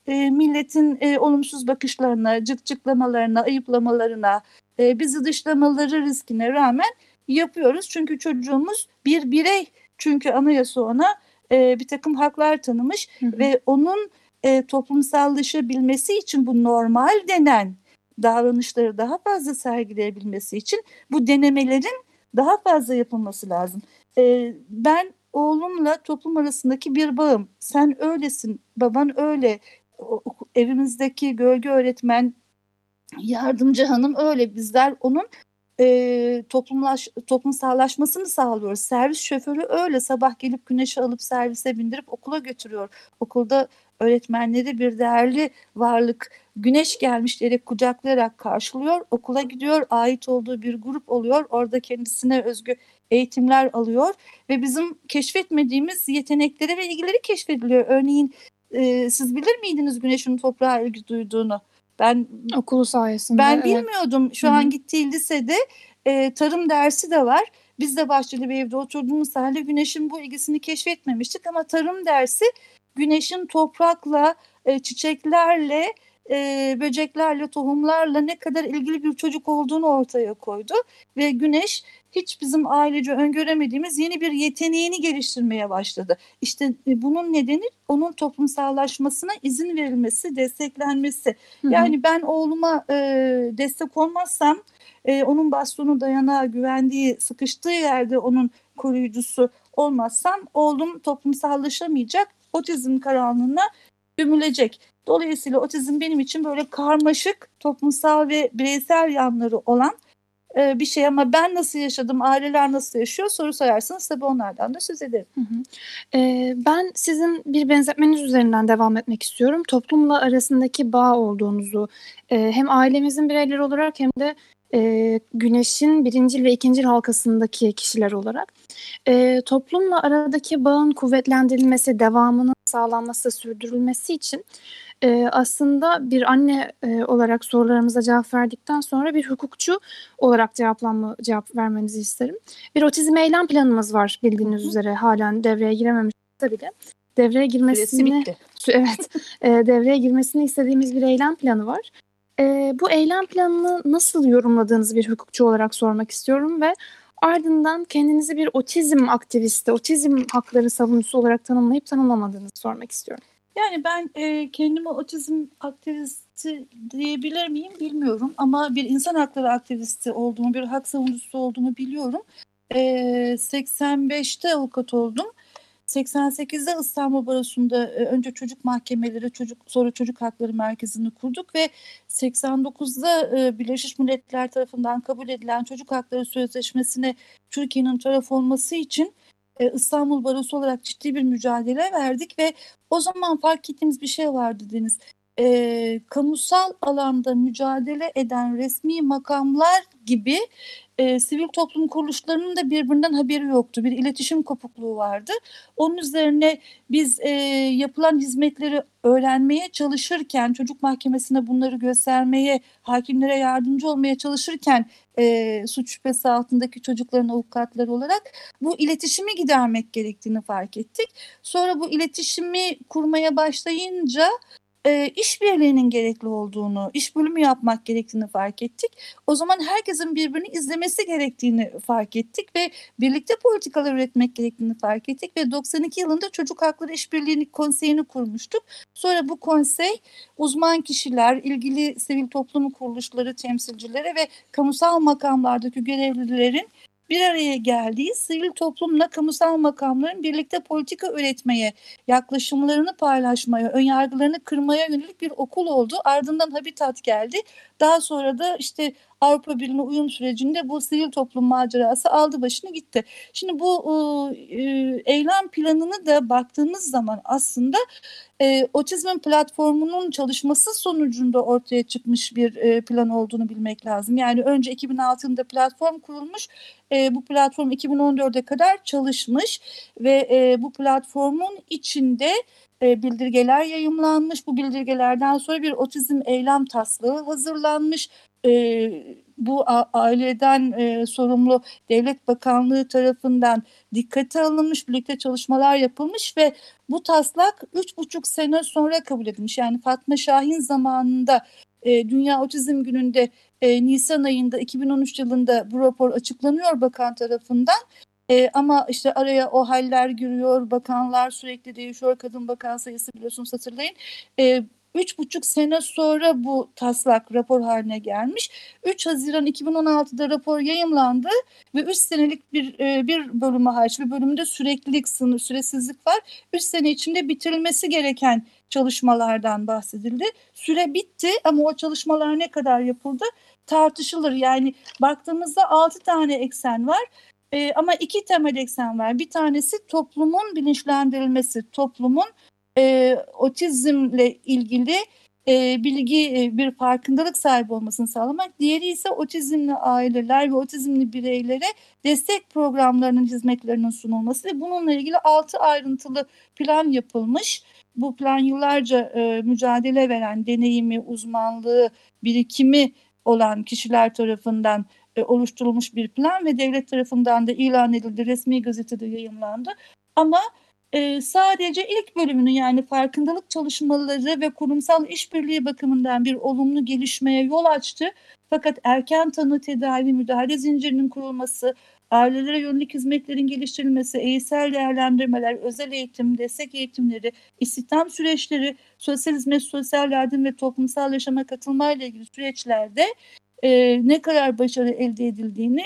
e, 0.07 0.29
milletin 0.29 0.97
e, 1.01 1.19
olumsuz 1.19 1.67
bakışlarına, 1.67 2.43
cıkcıklamalarına, 2.43 3.41
ayıplamalarına, 3.41 4.41
e, 4.79 4.99
bizi 4.99 5.23
dışlamaları 5.23 6.01
riskine 6.01 6.53
rağmen 6.53 6.93
yapıyoruz. 7.27 7.89
Çünkü 7.89 8.19
çocuğumuz 8.19 8.87
bir 9.05 9.31
birey. 9.31 9.65
Çünkü 9.97 10.31
anayasa 10.31 10.81
ona 10.81 11.07
e, 11.51 11.79
bir 11.79 11.87
takım 11.87 12.15
haklar 12.15 12.61
tanımış 12.61 13.07
hı 13.19 13.25
hı. 13.25 13.39
ve 13.39 13.61
onun 13.65 14.09
e, 14.43 14.65
toplumsallaşabilmesi 14.67 16.17
için 16.17 16.47
bu 16.47 16.63
normal 16.63 17.27
denen 17.27 17.75
davranışları 18.23 18.97
daha 18.97 19.17
fazla 19.17 19.55
sergileyebilmesi 19.55 20.57
için 20.57 20.83
bu 21.11 21.27
denemelerin 21.27 22.05
daha 22.35 22.57
fazla 22.57 22.95
yapılması 22.95 23.49
lazım. 23.49 23.81
E, 24.17 24.53
ben 24.69 25.13
oğlumla 25.33 26.01
toplum 26.03 26.37
arasındaki 26.37 26.95
bir 26.95 27.17
bağım. 27.17 27.49
Sen 27.59 28.03
öylesin, 28.03 28.61
baban 28.77 29.19
öyle. 29.19 29.59
O, 29.97 30.21
evimizdeki 30.55 31.35
gölge 31.35 31.69
öğretmen, 31.69 32.33
yardımcı 33.19 33.85
hanım 33.85 34.15
öyle. 34.17 34.55
Bizler 34.55 34.95
onun 35.01 35.27
e, 35.79 36.43
toplumlaş, 36.49 37.07
toplumsallaşmasını 37.27 38.25
sağlıyoruz. 38.25 38.79
Servis 38.79 39.19
şoförü 39.19 39.65
öyle 39.69 39.99
sabah 39.99 40.39
gelip 40.39 40.65
güneşi 40.65 41.01
alıp 41.01 41.21
servise 41.21 41.77
bindirip 41.77 42.13
okula 42.13 42.37
götürüyor. 42.39 42.89
Okulda 43.19 43.67
öğretmenleri 43.99 44.79
bir 44.79 44.99
değerli 44.99 45.49
varlık 45.75 46.31
güneş 46.55 46.99
gelmiş 46.99 47.41
diyerek 47.41 47.65
kucaklayarak 47.65 48.37
karşılıyor. 48.37 49.05
Okula 49.11 49.41
gidiyor, 49.41 49.85
ait 49.89 50.29
olduğu 50.29 50.61
bir 50.61 50.75
grup 50.75 51.09
oluyor. 51.11 51.45
Orada 51.49 51.79
kendisine 51.79 52.41
özgü 52.41 52.75
eğitimler 53.11 53.69
alıyor 53.73 54.13
ve 54.49 54.61
bizim 54.61 54.97
keşfetmediğimiz 55.07 56.09
yetenekleri 56.09 56.77
ve 56.77 56.87
ilgileri 56.87 57.21
keşfediliyor. 57.23 57.85
Örneğin 57.87 58.33
e, 58.71 59.09
siz 59.09 59.35
bilir 59.35 59.59
miydiniz 59.61 59.99
güneşin 59.99 60.37
toprağa 60.37 60.79
ilgi 60.79 61.07
duyduğunu? 61.07 61.61
Ben 61.99 62.27
okulu 62.55 62.85
sayesinde. 62.85 63.37
Ben 63.37 63.55
evet. 63.55 63.65
bilmiyordum. 63.65 64.35
Şu 64.35 64.47
Hı-hı. 64.47 64.55
an 64.55 64.69
gittiği 64.69 65.11
lisede 65.11 65.55
e, 66.05 66.33
tarım 66.33 66.69
dersi 66.69 67.11
de 67.11 67.25
var. 67.25 67.43
Biz 67.79 67.97
de 67.97 68.09
bahçeli 68.09 68.49
bir 68.49 68.55
evde 68.55 68.77
oturduğumuz 68.77 69.35
halde 69.35 69.61
güneşin 69.61 70.09
bu 70.09 70.19
ilgisini 70.19 70.59
keşfetmemiştik 70.59 71.47
ama 71.47 71.63
tarım 71.63 72.05
dersi 72.05 72.45
güneşin 72.95 73.45
toprakla, 73.45 74.35
e, 74.65 74.79
çiçeklerle, 74.79 75.93
e, 76.29 76.77
böceklerle, 76.79 77.47
tohumlarla 77.47 78.21
ne 78.21 78.39
kadar 78.39 78.63
ilgili 78.63 79.03
bir 79.03 79.13
çocuk 79.13 79.47
olduğunu 79.47 79.85
ortaya 79.85 80.33
koydu. 80.33 80.73
Ve 81.17 81.31
güneş 81.31 81.83
hiç 82.17 82.41
bizim 82.41 82.67
ailece 82.67 83.11
öngöremediğimiz 83.11 83.97
yeni 83.97 84.21
bir 84.21 84.31
yeteneğini 84.31 85.01
geliştirmeye 85.01 85.69
başladı. 85.69 86.17
İşte 86.41 86.73
e, 86.87 87.01
bunun 87.01 87.33
nedeni 87.33 87.69
onun 87.87 88.11
toplumsallaşmasına 88.11 89.31
izin 89.43 89.77
verilmesi, 89.77 90.35
desteklenmesi. 90.35 91.35
Hı 91.61 91.67
hı. 91.67 91.73
Yani 91.73 92.03
ben 92.03 92.21
oğluma 92.21 92.85
e, 92.89 92.93
destek 93.51 93.97
olmazsam, 93.97 94.57
e, 95.05 95.23
onun 95.23 95.51
bastonu 95.51 96.01
dayanağı, 96.01 96.47
güvendiği, 96.47 97.17
sıkıştığı 97.19 97.69
yerde 97.69 98.17
onun 98.17 98.49
koruyucusu 98.77 99.49
olmazsam 99.73 100.39
oğlum 100.53 100.99
toplumsallaşamayacak, 100.99 102.27
otizm 102.53 102.99
karanlığına 102.99 103.63
gömülecek. 104.17 104.79
Dolayısıyla 105.07 105.59
otizm 105.59 105.99
benim 105.99 106.19
için 106.19 106.43
böyle 106.43 106.65
karmaşık, 106.69 107.49
toplumsal 107.59 108.29
ve 108.29 108.49
bireysel 108.53 109.11
yanları 109.11 109.57
olan 109.57 109.97
e, 110.57 110.79
bir 110.79 110.85
şey 110.85 111.07
ama 111.07 111.33
ben 111.33 111.55
nasıl 111.55 111.79
yaşadım, 111.79 112.21
aileler 112.21 112.71
nasıl 112.71 112.99
yaşıyor 112.99 113.29
soru 113.29 113.53
sorarsanız 113.53 114.07
tabii 114.07 114.25
onlardan 114.25 114.73
da 114.73 114.79
söz 114.79 115.01
ederim. 115.01 115.25
Hı 115.35 115.41
hı. 115.41 115.63
Ee, 116.15 116.53
ben 116.55 116.91
sizin 116.95 117.43
bir 117.45 117.69
benzetmeniz 117.69 118.21
üzerinden 118.21 118.67
devam 118.67 118.97
etmek 118.97 119.23
istiyorum. 119.23 119.63
Toplumla 119.67 120.21
arasındaki 120.21 120.93
bağ 120.93 121.15
olduğunuzu 121.15 121.87
e, 122.29 122.51
hem 122.51 122.69
ailemizin 122.69 123.29
bireyleri 123.29 123.61
olarak 123.61 123.99
hem 123.99 124.09
de 124.19 124.35
e, 124.73 125.19
güneşin 125.33 126.05
birincil 126.05 126.43
ve 126.43 126.51
ikincil 126.51 126.83
halkasındaki 126.83 127.73
kişiler 127.73 128.11
olarak 128.11 128.53
e, 129.07 129.41
toplumla 129.45 130.01
aradaki 130.01 130.65
bağın 130.65 130.91
kuvvetlendirilmesi, 130.91 131.99
devamının 131.99 132.53
sağlanması, 132.65 133.31
sürdürülmesi 133.31 134.13
için 134.13 134.45
e, 135.01 135.27
aslında 135.31 136.11
bir 136.11 136.31
anne 136.31 136.71
e, 136.83 137.03
olarak 137.03 137.45
sorularımıza 137.45 138.01
cevap 138.01 138.33
verdikten 138.33 138.81
sonra 138.81 139.13
bir 139.13 139.29
hukukçu 139.29 139.79
olarak 140.17 140.55
cevaplanma, 140.55 141.15
cevap 141.21 141.55
vermenizi 141.55 141.99
isterim. 141.99 142.37
Bir 142.75 142.81
otizm 142.81 143.17
eylem 143.17 143.47
planımız 143.47 143.93
var 143.93 144.19
bildiğiniz 144.23 144.65
üzere 144.65 144.93
halen 144.93 145.43
devreye 145.43 145.73
girememiş 145.73 146.13
bile. 146.41 146.71
Devreye 147.17 147.45
girmesini 147.45 148.23
evet 148.69 149.09
e, 149.41 149.49
devreye 149.49 149.97
girmesini 149.97 150.43
istediğimiz 150.43 150.95
bir 150.95 151.01
eylem 151.01 151.35
planı 151.35 151.65
var. 151.67 151.91
E, 152.39 152.73
bu 152.79 152.91
eylem 152.91 153.25
planını 153.25 153.81
nasıl 153.85 154.25
yorumladığınızı 154.25 154.95
bir 154.95 155.09
hukukçu 155.09 155.45
olarak 155.45 155.75
sormak 155.75 156.11
istiyorum 156.11 156.61
ve 156.61 156.73
ardından 157.21 157.83
kendinizi 157.83 158.37
bir 158.37 158.49
otizm 158.53 159.09
aktivisti, 159.09 159.71
otizm 159.71 160.23
hakları 160.31 160.69
savunucusu 160.69 161.17
olarak 161.17 161.43
tanımlayıp 161.43 161.85
tanımlamadığınızı 161.85 162.55
sormak 162.55 162.91
istiyorum. 162.91 163.23
Yani 163.57 163.83
ben 163.83 164.09
e, 164.15 164.51
kendimi 164.51 164.89
otizm 164.89 165.45
aktivisti 165.59 166.65
diyebilir 166.89 167.47
miyim 167.47 167.73
bilmiyorum 167.79 168.33
ama 168.37 168.75
bir 168.75 168.83
insan 168.83 169.15
hakları 169.15 169.49
aktivisti 169.49 170.11
olduğumu, 170.11 170.53
bir 170.53 170.63
hak 170.63 170.87
savunucusu 170.87 171.37
olduğumu 171.37 171.77
biliyorum. 171.77 172.21
E, 172.71 172.79
85'te 173.37 174.55
avukat 174.55 174.93
oldum. 174.93 175.25
88'de 175.87 176.75
İstanbul 176.81 177.25
Barosu'nda 177.25 177.87
e, 177.87 178.05
önce 178.05 178.31
çocuk 178.31 178.65
mahkemeleri, 178.65 179.31
çocuk 179.31 179.57
sonra 179.67 179.91
çocuk 179.91 180.21
hakları 180.21 180.53
merkezini 180.53 181.11
kurduk 181.11 181.55
ve 181.55 181.69
89'da 182.09 183.37
e, 183.39 183.59
Birleşmiş 183.59 183.99
Milletler 183.99 184.51
tarafından 184.51 185.01
kabul 185.01 185.29
edilen 185.29 185.63
çocuk 185.63 185.91
hakları 185.91 186.25
sözleşmesine 186.25 187.15
Türkiye'nin 187.51 187.97
taraf 187.97 188.31
olması 188.31 188.75
için 188.75 189.13
e, 189.59 189.71
İstanbul 189.71 190.23
Barosu 190.23 190.57
olarak 190.57 190.83
ciddi 190.83 191.15
bir 191.15 191.23
mücadele 191.23 191.91
verdik 191.93 192.39
ve 192.39 192.53
o 192.89 192.99
zaman 192.99 193.37
fark 193.37 193.69
ettiğimiz 193.69 194.01
bir 194.01 194.07
şey 194.07 194.33
vardı 194.33 194.63
Deniz. 194.71 194.99
E, 195.39 196.01
kamusal 196.09 196.73
alanda 196.81 197.35
mücadele 197.35 198.11
eden 198.15 198.57
resmi 198.57 199.01
makamlar 199.01 199.83
gibi 200.05 200.37
e, 200.97 201.19
sivil 201.19 201.47
toplum 201.47 201.87
kuruluşlarının 201.87 202.55
da 202.55 202.69
birbirinden 202.69 203.13
haberi 203.13 203.43
yoktu. 203.43 203.83
Bir 203.83 203.91
iletişim 203.91 204.43
kopukluğu 204.43 204.95
vardı. 204.95 205.31
Onun 205.77 205.97
üzerine 205.97 206.59
biz 206.91 207.19
e, 207.19 207.29
yapılan 207.73 208.19
hizmetleri 208.19 208.81
öğrenmeye 209.03 209.69
çalışırken, 209.69 210.53
çocuk 210.53 210.83
mahkemesine 210.83 211.47
bunları 211.47 211.75
göstermeye, 211.75 212.59
hakimlere 212.81 213.35
yardımcı 213.35 213.87
olmaya 213.87 214.17
çalışırken 214.17 214.85
e, 215.19 215.67
suç 215.67 215.91
şüphesi 215.91 216.29
altındaki 216.29 216.81
çocukların 216.81 217.29
avukatları 217.29 217.91
olarak 217.91 218.23
bu 218.61 218.77
iletişimi 218.77 219.35
gidermek 219.35 219.93
gerektiğini 219.93 220.41
fark 220.41 220.77
ettik. 220.77 221.07
Sonra 221.43 221.79
bu 221.79 221.89
iletişimi 221.89 222.79
kurmaya 222.89 223.35
başlayınca 223.35 224.27
e, 224.87 225.11
işbirliğinin 225.15 225.89
gerekli 225.89 226.27
olduğunu, 226.27 226.91
iş 226.93 227.15
bölümü 227.15 227.41
yapmak 227.41 227.85
gerektiğini 227.85 228.27
fark 228.27 228.61
ettik. 228.61 228.91
O 229.27 229.35
zaman 229.35 229.59
herkesin 229.67 230.15
birbirini 230.15 230.47
izlemesi 230.47 231.05
gerektiğini 231.05 231.71
fark 231.79 232.15
ettik 232.15 232.55
ve 232.55 232.71
birlikte 232.99 233.33
politikalar 233.43 233.93
üretmek 233.93 234.35
gerektiğini 234.35 234.77
fark 234.77 235.09
ettik 235.09 235.37
ve 235.37 235.51
92 235.51 236.01
yılında 236.01 236.29
Çocuk 236.29 236.61
Hakları 236.61 236.93
İşbirliği 236.93 237.51
Konseyi'ni 237.51 238.03
kurmuştuk. 238.03 238.63
Sonra 238.93 239.29
bu 239.29 239.39
konsey 239.39 240.01
uzman 240.37 240.81
kişiler, 240.81 241.35
ilgili 241.35 241.99
sivil 241.99 242.27
toplum 242.27 242.69
kuruluşları 242.69 243.35
temsilcileri 243.35 244.15
ve 244.15 244.27
kamusal 244.51 244.99
makamlardaki 244.99 245.83
görevlilerin 245.83 246.67
bir 247.09 247.21
araya 247.21 247.55
geldiği 247.55 248.15
sivil 248.15 248.51
toplumla 248.51 249.07
kamusal 249.09 249.57
makamların 249.57 250.23
birlikte 250.23 250.59
politika 250.59 251.11
üretmeye, 251.11 251.73
yaklaşımlarını 252.07 252.97
paylaşmaya, 252.97 253.69
önyargılarını 253.69 254.39
kırmaya 254.43 254.85
yönelik 254.85 255.21
bir 255.21 255.31
okul 255.37 255.67
oldu. 255.67 255.95
Ardından 256.05 256.51
Habitat 256.51 257.03
geldi. 257.03 257.37
Daha 257.79 258.01
sonra 258.01 258.39
da 258.39 258.55
işte 258.55 258.93
Avrupa 259.21 259.59
Birliği 259.59 259.81
uyum 259.81 260.09
sürecinde 260.09 260.69
bu 260.69 260.81
sivil 260.81 261.11
toplum 261.11 261.45
macerası 261.45 262.09
aldı 262.09 262.41
başını 262.41 262.73
gitti. 262.73 263.03
Şimdi 263.33 263.59
bu 263.59 264.31
e, 264.49 264.61
eylem 265.05 265.47
planını 265.51 266.05
da 266.05 266.29
baktığımız 266.29 266.89
zaman 266.89 267.21
aslında 267.25 267.77
e, 268.41 268.67
otizm 268.73 269.19
platformunun 269.19 270.11
çalışması 270.11 270.73
sonucunda 270.73 271.43
ortaya 271.43 271.83
çıkmış 271.83 272.35
bir 272.35 272.55
e, 272.55 272.81
plan 272.81 273.09
olduğunu 273.09 273.49
bilmek 273.49 273.85
lazım. 273.85 274.17
Yani 274.17 274.41
önce 274.41 274.73
2006'da 274.73 275.43
platform 275.43 275.99
kurulmuş, 275.99 276.47
e, 276.91 277.15
bu 277.15 277.25
platform 277.25 277.71
2014'e 277.71 278.41
kadar 278.41 278.83
çalışmış 278.83 279.61
ve 280.01 280.27
e, 280.31 280.61
bu 280.61 280.71
platformun 280.71 281.59
içinde 281.69 282.31
e, 282.81 283.03
bildirgeler 283.03 283.63
yayımlanmış. 283.63 284.47
Bu 284.47 284.57
bildirgelerden 284.57 285.37
sonra 285.37 285.61
bir 285.61 285.71
otizm 285.71 286.21
eylem 286.25 286.65
taslağı 286.65 287.25
hazırlanmış. 287.25 288.09
E, 288.47 289.17
bu 289.37 289.63
aileden 289.93 290.71
e, 290.71 291.05
sorumlu 291.05 291.63
devlet 291.89 292.27
bakanlığı 292.27 292.87
tarafından 292.87 293.63
dikkate 293.93 294.41
alınmış, 294.41 294.87
birlikte 294.87 295.17
çalışmalar 295.17 295.75
yapılmış 295.75 296.37
ve 296.37 296.53
bu 296.89 297.03
taslak 297.03 297.63
üç 297.73 297.97
buçuk 297.97 298.27
sene 298.27 298.63
sonra 298.63 299.03
kabul 299.03 299.27
edilmiş. 299.27 299.57
Yani 299.57 299.81
Fatma 299.81 300.17
Şahin 300.17 300.59
zamanında 300.59 301.45
e, 301.83 302.09
Dünya 302.09 302.41
Otizm 302.41 302.83
Günü'nde 302.83 303.29
e, 303.61 303.85
Nisan 303.85 304.23
ayında 304.23 304.57
2013 304.59 305.19
yılında 305.19 305.71
bu 305.71 305.79
rapor 305.79 306.11
açıklanıyor 306.11 306.81
bakan 306.81 307.15
tarafından. 307.15 307.77
E, 308.29 308.49
ama 308.53 308.85
işte 308.89 309.13
araya 309.13 309.49
o 309.49 309.63
haller 309.69 310.09
giriyor, 310.09 310.71
bakanlar 310.71 311.31
sürekli 311.31 311.75
değişiyor, 311.75 312.17
kadın 312.17 312.47
bakan 312.47 312.77
sayısı 312.77 313.13
biliyorsunuz 313.13 313.53
hatırlayın. 313.53 313.95
E, 314.39 314.63
Üç 314.95 315.17
buçuk 315.17 315.45
sene 315.45 315.81
sonra 315.81 316.43
bu 316.43 316.71
taslak 316.75 317.33
rapor 317.33 317.61
haline 317.61 317.99
gelmiş. 317.99 318.49
3 318.83 319.07
Haziran 319.07 319.47
2016'da 319.47 320.29
rapor 320.29 320.59
yayımlandı 320.59 321.29
ve 321.75 321.81
3 321.81 321.97
senelik 321.97 322.53
bir 322.53 322.79
e, 322.79 323.07
bir 323.07 323.41
bölümü 323.41 323.69
hariç 323.69 323.99
bir 323.99 324.11
bölümde 324.11 324.45
süreklilik 324.45 325.09
sınır 325.09 325.39
süresizlik 325.39 326.07
var. 326.07 326.19
3 326.53 326.61
sene 326.61 326.91
içinde 326.91 327.29
bitirilmesi 327.29 327.89
gereken 327.89 328.45
çalışmalardan 328.69 329.67
bahsedildi. 329.67 330.25
Süre 330.53 330.93
bitti 330.93 331.29
ama 331.43 331.63
o 331.63 331.75
çalışmalar 331.75 332.39
ne 332.39 332.51
kadar 332.51 332.79
yapıldı 332.79 333.23
tartışılır. 333.65 334.31
Yani 334.31 334.73
baktığımızda 335.01 335.69
6 335.69 335.99
tane 335.99 336.35
eksen 336.35 336.87
var. 336.87 337.05
E, 337.51 337.73
ama 337.73 337.93
iki 337.93 338.25
temel 338.25 338.55
eksen 338.55 338.99
var. 338.99 339.19
Bir 339.19 339.29
tanesi 339.29 339.87
toplumun 339.87 340.55
bilinçlendirilmesi, 340.55 341.71
toplumun 341.71 342.25
e, 342.77 343.15
otizmle 343.37 344.33
ilgili 344.33 344.95
e, 345.47 345.83
bilgi, 345.83 346.43
e, 346.43 346.57
bir 346.57 346.71
farkındalık 346.71 347.37
sahibi 347.37 347.73
olmasını 347.73 348.07
sağlamak. 348.07 348.59
Diğeri 348.59 348.85
ise 348.87 349.09
otizmli 349.09 349.73
aileler 349.73 350.49
ve 350.49 350.55
otizmli 350.55 351.13
bireylere 351.13 351.65
destek 352.03 352.49
programlarının 352.49 353.25
hizmetlerinin 353.25 353.89
sunulması 353.89 354.47
ve 354.47 354.61
bununla 354.61 354.93
ilgili 354.93 355.17
altı 355.17 355.57
ayrıntılı 355.57 356.27
plan 356.55 356.91
yapılmış. 356.91 357.63
Bu 357.95 358.15
plan 358.15 358.39
yıllarca 358.39 358.99
e, 358.99 359.41
mücadele 359.41 360.09
veren 360.09 360.45
deneyimi, 360.45 360.99
uzmanlığı, 360.99 361.89
birikimi 362.23 362.91
olan 363.25 363.63
kişiler 363.63 364.13
tarafından 364.13 364.85
e, 365.15 365.23
oluşturulmuş 365.23 365.95
bir 365.95 366.07
plan 366.07 366.45
ve 366.45 366.57
devlet 366.57 366.87
tarafından 366.87 367.47
da 367.47 367.51
ilan 367.51 367.93
edildi, 367.93 368.25
resmi 368.25 368.61
gazetede 368.61 369.05
yayınlandı. 369.05 369.69
Ama 370.15 370.39
e, 370.93 371.21
sadece 371.21 371.87
ilk 371.87 372.15
bölümünü 372.15 372.51
yani 372.51 372.85
farkındalık 372.85 373.49
çalışmaları 373.49 374.41
ve 374.41 374.49
kurumsal 374.49 375.09
işbirliği 375.09 375.65
bakımından 375.65 376.25
bir 376.25 376.35
olumlu 376.35 376.85
gelişmeye 376.85 377.43
yol 377.43 377.65
açtı. 377.65 378.05
Fakat 378.49 378.79
erken 378.83 379.29
tanı 379.29 379.61
tedavi 379.61 380.13
müdahale 380.13 380.57
zincirinin 380.57 381.09
kurulması, 381.09 381.75
ailelere 382.11 382.59
yönelik 382.59 382.93
hizmetlerin 382.93 383.47
geliştirilmesi, 383.47 384.17
eğitsel 384.17 384.73
değerlendirmeler, 384.73 385.55
özel 385.55 385.91
eğitim, 385.91 386.37
destek 386.37 386.75
eğitimleri, 386.75 387.31
istihdam 387.59 388.09
süreçleri, 388.09 388.77
sosyal 388.97 389.33
hizmet, 389.35 389.63
sosyal 389.63 390.11
yardım 390.11 390.45
ve 390.45 390.55
toplumsal 390.55 391.13
yaşama 391.13 391.43
katılmayla 391.45 392.05
ilgili 392.05 392.25
süreçlerde 392.25 393.05
e, 393.63 393.99
ne 394.07 394.21
kadar 394.21 394.57
başarı 394.57 394.89
elde 394.89 395.27
edildiğini 395.27 395.83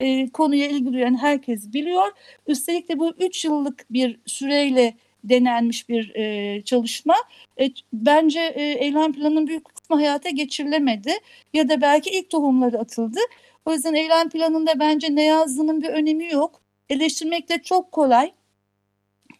e, 0.00 0.28
konuya 0.30 0.68
ilgi 0.68 0.92
duyan 0.92 1.22
herkes 1.22 1.72
biliyor. 1.72 2.12
Üstelik 2.46 2.88
de 2.88 2.98
bu 2.98 3.12
üç 3.18 3.44
yıllık 3.44 3.86
bir 3.90 4.20
süreyle 4.26 4.94
denenmiş 5.24 5.88
bir 5.88 6.14
e, 6.14 6.62
çalışma. 6.64 7.14
E, 7.60 7.70
bence 7.92 8.40
e, 8.40 8.62
eylem 8.62 9.12
planının 9.12 9.46
büyük 9.46 9.64
kısmı 9.64 9.96
hayata 9.96 10.30
geçirilemedi 10.30 11.12
ya 11.54 11.68
da 11.68 11.80
belki 11.80 12.10
ilk 12.10 12.30
tohumları 12.30 12.78
atıldı. 12.78 13.18
O 13.64 13.72
yüzden 13.72 13.94
eylem 13.94 14.28
planında 14.28 14.80
bence 14.80 15.14
ne 15.14 15.24
yazdığının 15.24 15.82
bir 15.82 15.88
önemi 15.88 16.32
yok. 16.32 16.60
Eleştirmek 16.88 17.48
de 17.48 17.62
çok 17.62 17.92
kolay. 17.92 18.32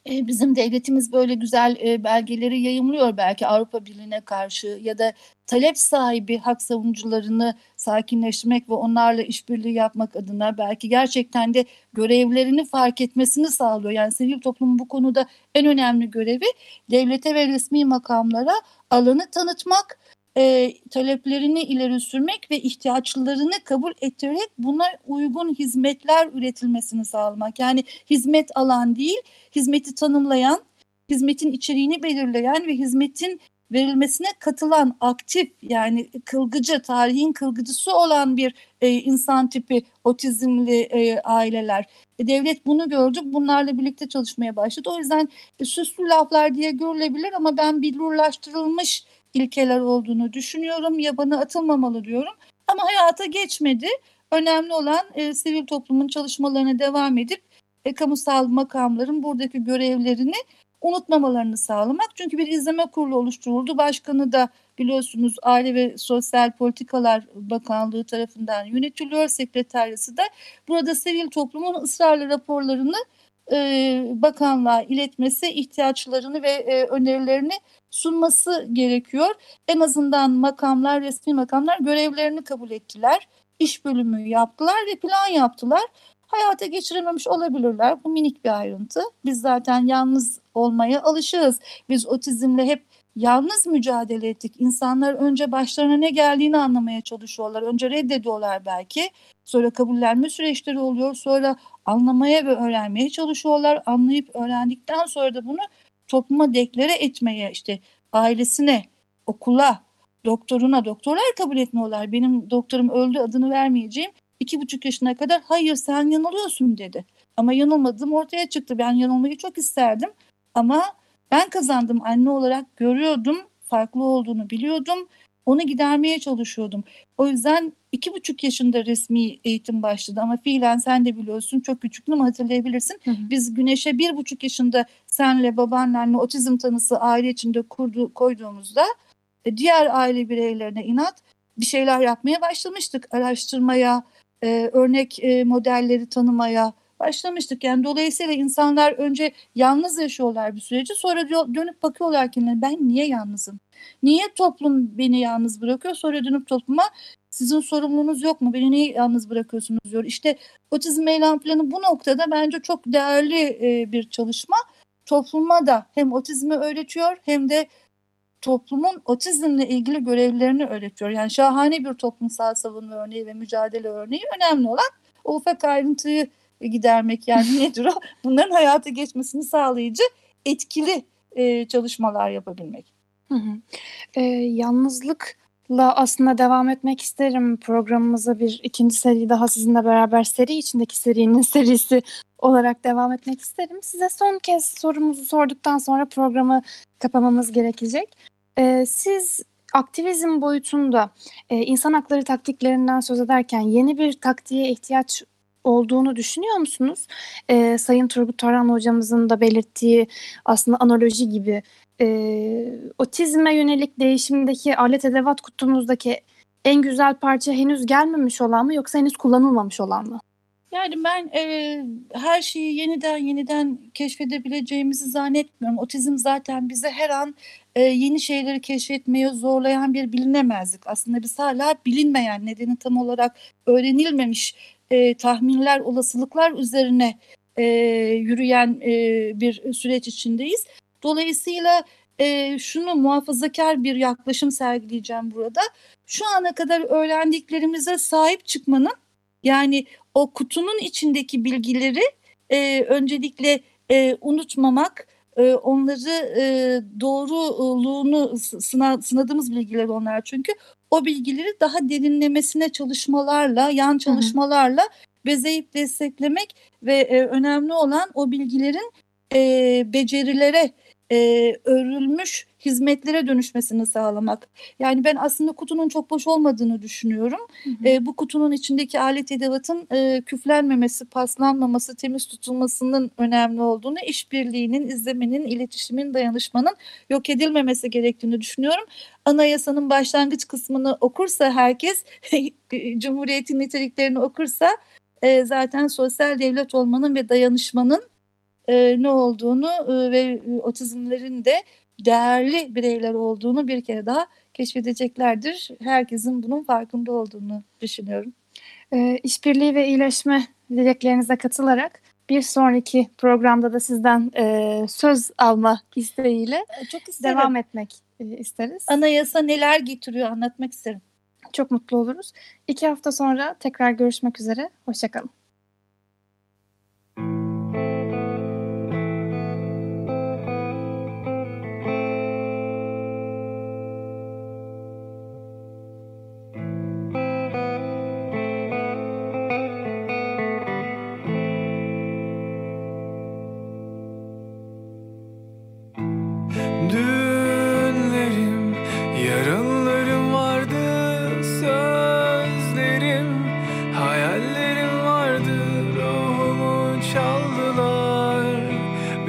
E, 0.08 0.26
bizim 0.26 0.56
devletimiz 0.56 1.12
böyle 1.12 1.34
güzel 1.34 1.76
e, 1.84 2.04
belgeleri 2.04 2.60
yayımlıyor 2.60 3.16
belki 3.16 3.46
Avrupa 3.46 3.84
Birliği'ne 3.86 4.20
karşı 4.20 4.66
ya 4.82 4.98
da 4.98 5.12
talep 5.46 5.78
sahibi 5.78 6.38
hak 6.38 6.62
savunucularını 6.62 7.54
sakinleştirmek 7.76 8.68
ve 8.68 8.74
onlarla 8.74 9.22
işbirliği 9.22 9.74
yapmak 9.74 10.16
adına 10.16 10.58
belki 10.58 10.88
gerçekten 10.88 11.54
de 11.54 11.64
görevlerini 11.92 12.64
fark 12.64 13.00
etmesini 13.00 13.48
sağlıyor. 13.48 13.92
Yani 13.92 14.12
sivil 14.12 14.40
toplumun 14.40 14.78
bu 14.78 14.88
konuda 14.88 15.26
en 15.54 15.66
önemli 15.66 16.10
görevi 16.10 16.46
devlete 16.90 17.34
ve 17.34 17.46
resmi 17.48 17.84
makamlara 17.84 18.54
alanı 18.90 19.30
tanıtmak, 19.30 19.98
e, 20.36 20.74
taleplerini 20.90 21.62
ileri 21.62 22.00
sürmek 22.00 22.50
ve 22.50 22.60
ihtiyaçlarını 22.60 23.64
kabul 23.64 23.92
ettirerek 24.00 24.48
buna 24.58 24.84
uygun 25.06 25.54
hizmetler 25.54 26.28
üretilmesini 26.34 27.04
sağlamak. 27.04 27.58
Yani 27.58 27.84
hizmet 28.10 28.50
alan 28.54 28.96
değil, 28.96 29.18
hizmeti 29.54 29.94
tanımlayan, 29.94 30.60
hizmetin 31.10 31.52
içeriğini 31.52 32.02
belirleyen 32.02 32.66
ve 32.66 32.74
hizmetin 32.74 33.40
verilmesine 33.72 34.28
katılan 34.38 34.96
aktif 35.00 35.52
yani 35.62 36.10
kılgıcı, 36.24 36.82
tarihin 36.82 37.32
kılgıcısı 37.32 37.96
olan 37.96 38.36
bir 38.36 38.54
e, 38.80 38.88
insan 38.90 39.48
tipi 39.48 39.82
otizmli 40.04 40.80
e, 40.80 41.20
aileler. 41.20 41.84
E, 42.18 42.26
devlet 42.26 42.66
bunu 42.66 42.88
gördü, 42.88 43.20
bunlarla 43.24 43.78
birlikte 43.78 44.08
çalışmaya 44.08 44.56
başladı. 44.56 44.90
O 44.92 44.98
yüzden 44.98 45.28
e, 45.60 45.64
süslü 45.64 46.08
laflar 46.08 46.54
diye 46.54 46.70
görülebilir 46.70 47.32
ama 47.36 47.56
ben 47.56 47.82
billurlaştırılmış 47.82 49.04
ilkeler 49.34 49.80
olduğunu 49.80 50.32
düşünüyorum. 50.32 50.98
Yabana 50.98 51.40
atılmamalı 51.40 52.04
diyorum. 52.04 52.34
Ama 52.66 52.82
hayata 52.84 53.24
geçmedi. 53.24 53.86
Önemli 54.30 54.72
olan 54.72 55.06
e, 55.14 55.34
sivil 55.34 55.66
toplumun 55.66 56.08
çalışmalarına 56.08 56.78
devam 56.78 57.18
edip 57.18 57.42
e, 57.84 57.94
kamusal 57.94 58.46
makamların 58.46 59.22
buradaki 59.22 59.64
görevlerini 59.64 60.34
unutmamalarını 60.80 61.56
sağlamak. 61.56 62.08
Çünkü 62.14 62.38
bir 62.38 62.46
izleme 62.46 62.86
kurulu 62.86 63.16
oluşturuldu. 63.16 63.78
Başkanı 63.78 64.32
da 64.32 64.48
biliyorsunuz 64.78 65.36
Aile 65.42 65.74
ve 65.74 65.98
Sosyal 65.98 66.52
Politikalar 66.52 67.24
Bakanlığı 67.34 68.04
tarafından 68.04 68.64
yönetiliyor. 68.64 69.28
Sekreteryası 69.28 70.16
da 70.16 70.22
burada 70.68 70.94
sivil 70.94 71.30
toplumun 71.30 71.82
ısrarlı 71.82 72.28
raporlarını 72.28 72.96
e, 73.52 74.02
bakanlığa 74.14 74.82
iletmesi, 74.82 75.48
ihtiyaçlarını 75.50 76.42
ve 76.42 76.50
e, 76.50 76.84
önerilerini 76.86 77.52
sunması 77.90 78.68
gerekiyor. 78.72 79.34
En 79.68 79.80
azından 79.80 80.30
makamlar, 80.30 81.02
resmi 81.02 81.34
makamlar 81.34 81.78
görevlerini 81.80 82.44
kabul 82.44 82.70
ettiler. 82.70 83.28
İş 83.58 83.84
bölümü 83.84 84.28
yaptılar 84.28 84.76
ve 84.92 84.98
plan 84.98 85.26
yaptılar. 85.26 85.82
Hayata 86.26 86.66
geçirememiş 86.66 87.28
olabilirler. 87.28 88.04
Bu 88.04 88.08
minik 88.08 88.44
bir 88.44 88.58
ayrıntı. 88.58 89.00
Biz 89.24 89.40
zaten 89.40 89.86
yalnız 89.86 90.40
olmaya 90.54 91.02
alışığız. 91.02 91.60
Biz 91.88 92.06
otizmle 92.06 92.66
hep 92.66 92.89
yalnız 93.16 93.66
mücadele 93.66 94.28
ettik. 94.28 94.54
İnsanlar 94.58 95.14
önce 95.14 95.52
başlarına 95.52 95.96
ne 95.96 96.10
geldiğini 96.10 96.56
anlamaya 96.56 97.00
çalışıyorlar. 97.00 97.62
Önce 97.62 97.90
reddediyorlar 97.90 98.64
belki. 98.66 99.10
Sonra 99.44 99.70
kabullenme 99.70 100.30
süreçleri 100.30 100.78
oluyor. 100.78 101.14
Sonra 101.14 101.56
anlamaya 101.86 102.46
ve 102.46 102.56
öğrenmeye 102.56 103.10
çalışıyorlar. 103.10 103.82
Anlayıp 103.86 104.36
öğrendikten 104.36 105.06
sonra 105.06 105.34
da 105.34 105.46
bunu 105.46 105.58
topluma 106.08 106.54
deklare 106.54 106.92
etmeye 106.92 107.50
işte 107.50 107.80
ailesine, 108.12 108.84
okula, 109.26 109.82
doktoruna, 110.24 110.84
doktorlar 110.84 111.34
kabul 111.38 111.56
etmiyorlar. 111.56 112.12
Benim 112.12 112.50
doktorum 112.50 112.88
öldü 112.88 113.18
adını 113.18 113.50
vermeyeceğim. 113.50 114.10
İki 114.40 114.60
buçuk 114.60 114.84
yaşına 114.84 115.16
kadar 115.16 115.40
hayır 115.44 115.76
sen 115.76 116.10
yanılıyorsun 116.10 116.78
dedi. 116.78 117.04
Ama 117.36 117.52
yanılmadığım 117.52 118.12
ortaya 118.12 118.48
çıktı. 118.48 118.78
Ben 118.78 118.92
yanılmayı 118.92 119.38
çok 119.38 119.58
isterdim. 119.58 120.10
Ama 120.54 120.82
ben 121.30 121.48
kazandım 121.48 122.02
anne 122.04 122.30
olarak 122.30 122.76
görüyordum. 122.76 123.38
Farklı 123.68 124.02
olduğunu 124.02 124.50
biliyordum. 124.50 125.08
Onu 125.46 125.60
gidermeye 125.60 126.18
çalışıyordum. 126.18 126.84
O 127.18 127.26
yüzden 127.26 127.72
iki 127.92 128.12
buçuk 128.12 128.44
yaşında 128.44 128.84
resmi 128.84 129.38
eğitim 129.44 129.82
başladı 129.82 130.20
ama 130.22 130.36
fiilen 130.36 130.78
sen 130.78 131.04
de 131.04 131.16
biliyorsun 131.16 131.60
çok 131.60 131.80
küçüktün 131.80 132.12
ama 132.12 132.24
hatırlayabilirsin. 132.24 133.00
Hı 133.04 133.10
hı. 133.10 133.16
Biz 133.30 133.54
Güneş'e 133.54 133.98
bir 133.98 134.16
buçuk 134.16 134.42
yaşında 134.42 134.84
senle 135.06 135.56
babaannenle 135.56 136.16
otizm 136.16 136.56
tanısı 136.56 137.00
aile 137.00 137.28
içinde 137.28 137.62
kurdu, 137.62 138.14
koyduğumuzda 138.14 138.84
e, 139.44 139.56
diğer 139.56 139.98
aile 139.98 140.28
bireylerine 140.28 140.84
inat 140.84 141.14
bir 141.58 141.66
şeyler 141.66 142.00
yapmaya 142.00 142.40
başlamıştık. 142.40 143.14
Araştırmaya, 143.14 144.02
e, 144.42 144.70
örnek 144.72 145.24
e, 145.24 145.44
modelleri 145.44 146.06
tanımaya 146.06 146.72
başlamıştık. 147.00 147.64
Yani 147.64 147.84
dolayısıyla 147.84 148.32
insanlar 148.34 148.92
önce 148.92 149.32
yalnız 149.54 149.98
yaşıyorlar 149.98 150.56
bir 150.56 150.60
süreci 150.60 150.94
sonra 150.94 151.28
dönüp 151.28 151.82
bakıyorlar 151.82 152.32
kendilerine 152.32 152.62
ben 152.62 152.88
niye 152.88 153.06
yalnızım? 153.06 153.60
Niye 154.02 154.24
toplum 154.34 154.98
beni 154.98 155.20
yalnız 155.20 155.60
bırakıyor? 155.60 155.94
Sonra 155.94 156.24
dönüp 156.24 156.46
topluma 156.46 156.82
sizin 157.30 157.60
sorumluluğunuz 157.60 158.22
yok 158.22 158.40
mu? 158.40 158.52
Beni 158.52 158.70
niye 158.70 158.92
yalnız 158.92 159.30
bırakıyorsunuz 159.30 159.80
diyor. 159.90 160.04
İşte 160.04 160.38
otizm 160.70 161.08
eylem 161.08 161.38
planı 161.38 161.70
bu 161.70 161.82
noktada 161.82 162.24
bence 162.30 162.58
çok 162.62 162.80
değerli 162.86 163.58
e, 163.62 163.92
bir 163.92 164.10
çalışma. 164.10 164.56
Topluma 165.06 165.66
da 165.66 165.86
hem 165.94 166.12
otizmi 166.12 166.54
öğretiyor 166.54 167.16
hem 167.24 167.48
de 167.48 167.68
toplumun 168.40 169.02
otizmle 169.04 169.68
ilgili 169.68 170.04
görevlerini 170.04 170.66
öğretiyor. 170.66 171.10
Yani 171.10 171.30
şahane 171.30 171.84
bir 171.84 171.94
toplumsal 171.94 172.54
savunma 172.54 172.96
örneği 172.96 173.26
ve 173.26 173.34
mücadele 173.34 173.88
örneği 173.88 174.22
önemli 174.36 174.68
olan 174.68 174.90
o 175.24 175.34
ufak 175.36 175.64
ayrıntıyı 175.64 176.30
gidermek 176.66 177.28
yani 177.28 177.58
nedir 177.60 177.84
o? 177.84 178.00
Bunların 178.24 178.50
hayata 178.50 178.90
geçmesini 178.90 179.42
sağlayıcı 179.42 180.02
etkili 180.46 181.04
e, 181.32 181.68
çalışmalar 181.68 182.30
yapabilmek. 182.30 182.92
Hı 183.28 183.34
hı. 183.34 183.56
E, 184.14 184.22
yalnızlıkla 184.32 185.96
aslında 185.96 186.38
devam 186.38 186.68
etmek 186.68 187.00
isterim 187.00 187.56
programımıza 187.56 188.38
bir 188.38 188.60
ikinci 188.62 188.96
seri 188.96 189.28
daha 189.28 189.48
sizinle 189.48 189.84
beraber 189.84 190.24
seri 190.24 190.54
içindeki 190.54 190.96
serinin 190.96 191.42
serisi 191.52 192.02
olarak 192.38 192.84
devam 192.84 193.12
etmek 193.12 193.40
isterim. 193.40 193.82
Size 193.82 194.08
son 194.08 194.38
kez 194.38 194.64
sorumuzu 194.64 195.24
sorduktan 195.24 195.78
sonra 195.78 196.04
programı 196.04 196.62
kapamamız 196.98 197.52
gerekecek. 197.52 198.16
E, 198.58 198.86
siz 198.86 199.42
aktivizm 199.72 200.40
boyutunda 200.40 201.10
e, 201.50 201.56
insan 201.56 201.92
hakları 201.92 202.24
taktiklerinden 202.24 203.00
söz 203.00 203.20
ederken 203.20 203.60
yeni 203.60 203.98
bir 203.98 204.12
taktiğe 204.12 204.70
ihtiyaç 204.70 205.22
olduğunu 205.64 206.16
düşünüyor 206.16 206.56
musunuz? 206.56 207.06
E, 207.48 207.78
Sayın 207.78 208.08
Turgut 208.08 208.38
Taran 208.38 208.68
hocamızın 208.68 209.30
da 209.30 209.40
belirttiği 209.40 210.06
aslında 210.44 210.76
analoji 210.80 211.28
gibi 211.28 211.62
e, 212.00 212.06
otizme 212.98 213.54
yönelik 213.54 214.00
değişimdeki 214.00 214.76
alet 214.76 215.04
edevat 215.04 215.40
kutumuzdaki 215.40 216.20
en 216.64 216.82
güzel 216.82 217.14
parça 217.14 217.52
henüz 217.52 217.86
gelmemiş 217.86 218.40
olan 218.40 218.66
mı 218.66 218.74
yoksa 218.74 218.98
henüz 218.98 219.16
kullanılmamış 219.16 219.80
olan 219.80 220.08
mı? 220.08 220.20
Yani 220.72 221.04
ben 221.04 221.30
e, 221.34 221.84
her 222.12 222.42
şeyi 222.42 222.76
yeniden 222.76 223.16
yeniden 223.16 223.78
keşfedebileceğimizi 223.94 225.10
zannetmiyorum. 225.10 225.78
Otizm 225.78 226.16
zaten 226.16 226.68
bize 226.68 226.90
her 226.90 227.10
an 227.10 227.34
e, 227.74 227.82
yeni 227.82 228.20
şeyleri 228.20 228.60
keşfetmeye 228.60 229.28
zorlayan 229.28 229.94
bir 229.94 230.12
bilinemezlik. 230.12 230.86
Aslında 230.86 231.22
biz 231.22 231.38
hala 231.38 231.74
bilinmeyen 231.86 232.46
nedeni 232.46 232.76
tam 232.76 232.96
olarak 232.96 233.36
öğrenilmemiş 233.66 234.54
e, 234.90 235.14
tahminler, 235.14 235.80
olasılıklar 235.80 236.52
üzerine 236.52 237.18
e, 237.56 237.64
yürüyen 238.14 238.80
e, 238.84 238.90
bir 239.40 239.72
süreç 239.72 240.08
içindeyiz. 240.08 240.66
Dolayısıyla 241.02 241.84
e, 242.18 242.58
şunu 242.58 242.94
muhafazakar 242.94 243.84
bir 243.84 243.96
yaklaşım 243.96 244.50
sergileyeceğim 244.50 245.30
burada. 245.30 245.60
Şu 246.06 246.24
ana 246.36 246.54
kadar 246.54 246.80
öğrendiklerimize 246.80 247.98
sahip 247.98 248.46
çıkmanın 248.46 248.96
yani 249.42 249.86
o 250.14 250.30
kutunun 250.30 250.78
içindeki 250.78 251.44
bilgileri 251.44 252.02
e, 252.50 252.82
öncelikle 252.82 253.60
e, 253.90 254.16
unutmamak, 254.20 255.06
e, 255.36 255.54
onları 255.54 256.40
e, 256.40 256.42
doğruluğunu 257.00 258.38
sınav, 258.38 259.00
sınadığımız 259.00 259.50
bilgiler 259.50 259.88
onlar 259.88 260.22
çünkü 260.24 260.52
o 260.90 261.04
bilgileri 261.04 261.60
daha 261.60 261.88
derinlemesine 261.88 262.68
çalışmalarla, 262.68 263.70
yan 263.70 263.98
çalışmalarla 263.98 264.82
bezeyip 265.26 265.74
desteklemek 265.74 266.56
ve 266.82 266.94
e, 266.94 267.26
önemli 267.26 267.72
olan 267.72 268.10
o 268.14 268.30
bilgilerin 268.30 268.92
e, 269.34 269.82
becerilere 269.92 270.70
e, 271.12 271.52
örülmüş 271.64 272.46
hizmetlere 272.64 273.26
dönüşmesini 273.26 273.86
sağlamak. 273.86 274.48
Yani 274.78 275.04
ben 275.04 275.16
aslında 275.16 275.52
kutunun 275.52 275.88
çok 275.88 276.10
boş 276.10 276.26
olmadığını 276.26 276.82
düşünüyorum. 276.82 277.40
Hı 277.64 277.70
hı. 277.70 277.88
E, 277.88 278.06
bu 278.06 278.16
kutunun 278.16 278.52
içindeki 278.52 279.00
alet 279.00 279.32
edevatın 279.32 279.88
e, 279.92 280.22
küflenmemesi, 280.26 281.04
paslanmaması, 281.04 281.96
temiz 281.96 282.26
tutulmasının 282.26 283.10
önemli 283.18 283.62
olduğunu, 283.62 283.98
işbirliğinin, 284.06 284.86
izlemenin, 284.86 285.46
iletişimin, 285.46 286.14
dayanışmanın 286.14 286.76
yok 287.10 287.30
edilmemesi 287.30 287.90
gerektiğini 287.90 288.40
düşünüyorum. 288.40 288.84
Anayasanın 289.24 289.90
başlangıç 289.90 290.48
kısmını 290.48 290.98
okursa 291.00 291.50
herkes, 291.50 292.04
Cumhuriyet'in 292.98 293.58
niteliklerini 293.58 294.18
okursa 294.18 294.76
e, 295.22 295.44
zaten 295.44 295.86
sosyal 295.86 296.38
devlet 296.38 296.74
olmanın 296.74 297.14
ve 297.14 297.28
dayanışmanın 297.28 298.02
e, 298.68 299.02
ne 299.02 299.08
olduğunu 299.08 299.70
e, 299.88 300.10
ve 300.10 300.40
otizmlerin 300.62 301.44
de 301.44 301.62
değerli 302.04 302.74
bireyler 302.74 303.14
olduğunu 303.14 303.68
bir 303.68 303.84
kere 303.84 304.06
daha 304.06 304.26
keşfedeceklerdir. 304.54 305.68
Herkesin 305.82 306.42
bunun 306.42 306.62
farkında 306.62 307.12
olduğunu 307.12 307.62
düşünüyorum. 307.80 308.32
E, 308.92 309.18
işbirliği 309.22 309.74
ve 309.74 309.86
iyileşme 309.88 310.46
dileklerinize 310.70 311.36
katılarak 311.36 312.00
bir 312.30 312.42
sonraki 312.42 313.08
programda 313.18 313.72
da 313.72 313.80
sizden 313.80 314.30
e, 314.36 314.86
söz 314.88 315.30
alma 315.38 315.80
isteğiyle 315.96 316.64
e, 316.82 316.84
Çok 316.84 317.08
isterim. 317.08 317.38
devam 317.38 317.56
etmek 317.56 317.94
e, 318.20 318.24
isteriz. 318.24 318.84
Anayasa 318.88 319.42
neler 319.42 319.80
getiriyor 319.80 320.30
anlatmak 320.30 320.72
isterim. 320.72 321.00
Çok 321.52 321.70
mutlu 321.70 321.96
oluruz. 321.96 322.32
İki 322.68 322.88
hafta 322.88 323.12
sonra 323.12 323.54
tekrar 323.60 323.90
görüşmek 323.90 324.40
üzere. 324.40 324.70
Hoşçakalın. 324.84 325.30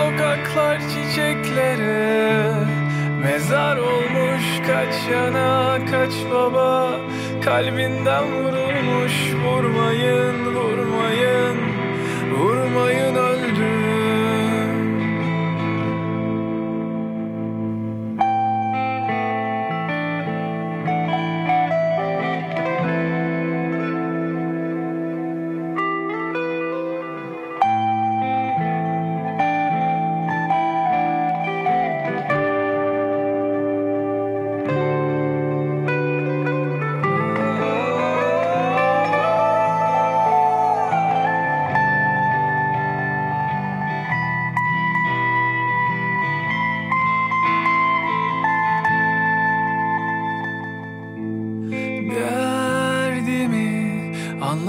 sokaklar 0.00 0.78
çiçeklere 0.80 2.52
Mezar 3.22 3.76
olmuş 3.76 4.44
kaç 4.66 4.94
yana 5.12 5.78
kaç 5.90 6.12
baba 6.32 6.90
Kalbinden 7.44 8.24
vurulmuş 8.24 9.34
vurmayın 9.44 10.54
vurmayın 10.54 11.56
Vurmayın 12.38 13.14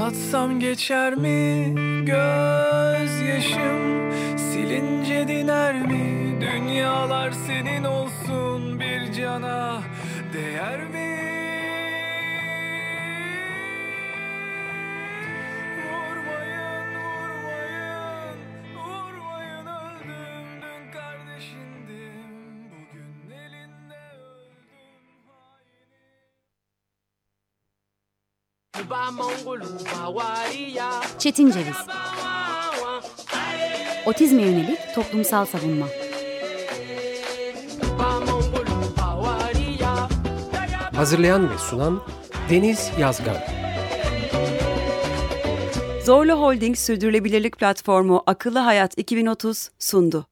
Anlatsam 0.01 0.59
geçer 0.59 1.15
mi 1.15 1.75
gözyaşım? 2.05 3.81
Silince 4.37 5.27
diner 5.27 5.81
mi? 5.81 6.37
Dünyalar 6.41 7.31
senin 7.31 7.83
olsun 7.83 8.79
bir 8.79 9.13
cana 9.13 9.81
Değer 10.33 10.79
mi 10.79 10.90
Çetin 31.19 31.52
Ceviz. 31.52 31.78
Otizme 34.06 34.41
yönelik 34.41 34.80
toplumsal 34.95 35.45
savunma. 35.45 35.86
Hazırlayan 40.95 41.50
ve 41.50 41.58
sunan 41.58 42.02
Deniz 42.50 42.91
Yazgan. 43.00 43.38
Zorlu 46.06 46.34
Holding 46.34 46.78
Sürdürülebilirlik 46.78 47.58
Platformu 47.58 48.24
Akıllı 48.26 48.60
Hayat 48.60 48.97
2030 48.97 49.69
sundu. 49.80 50.30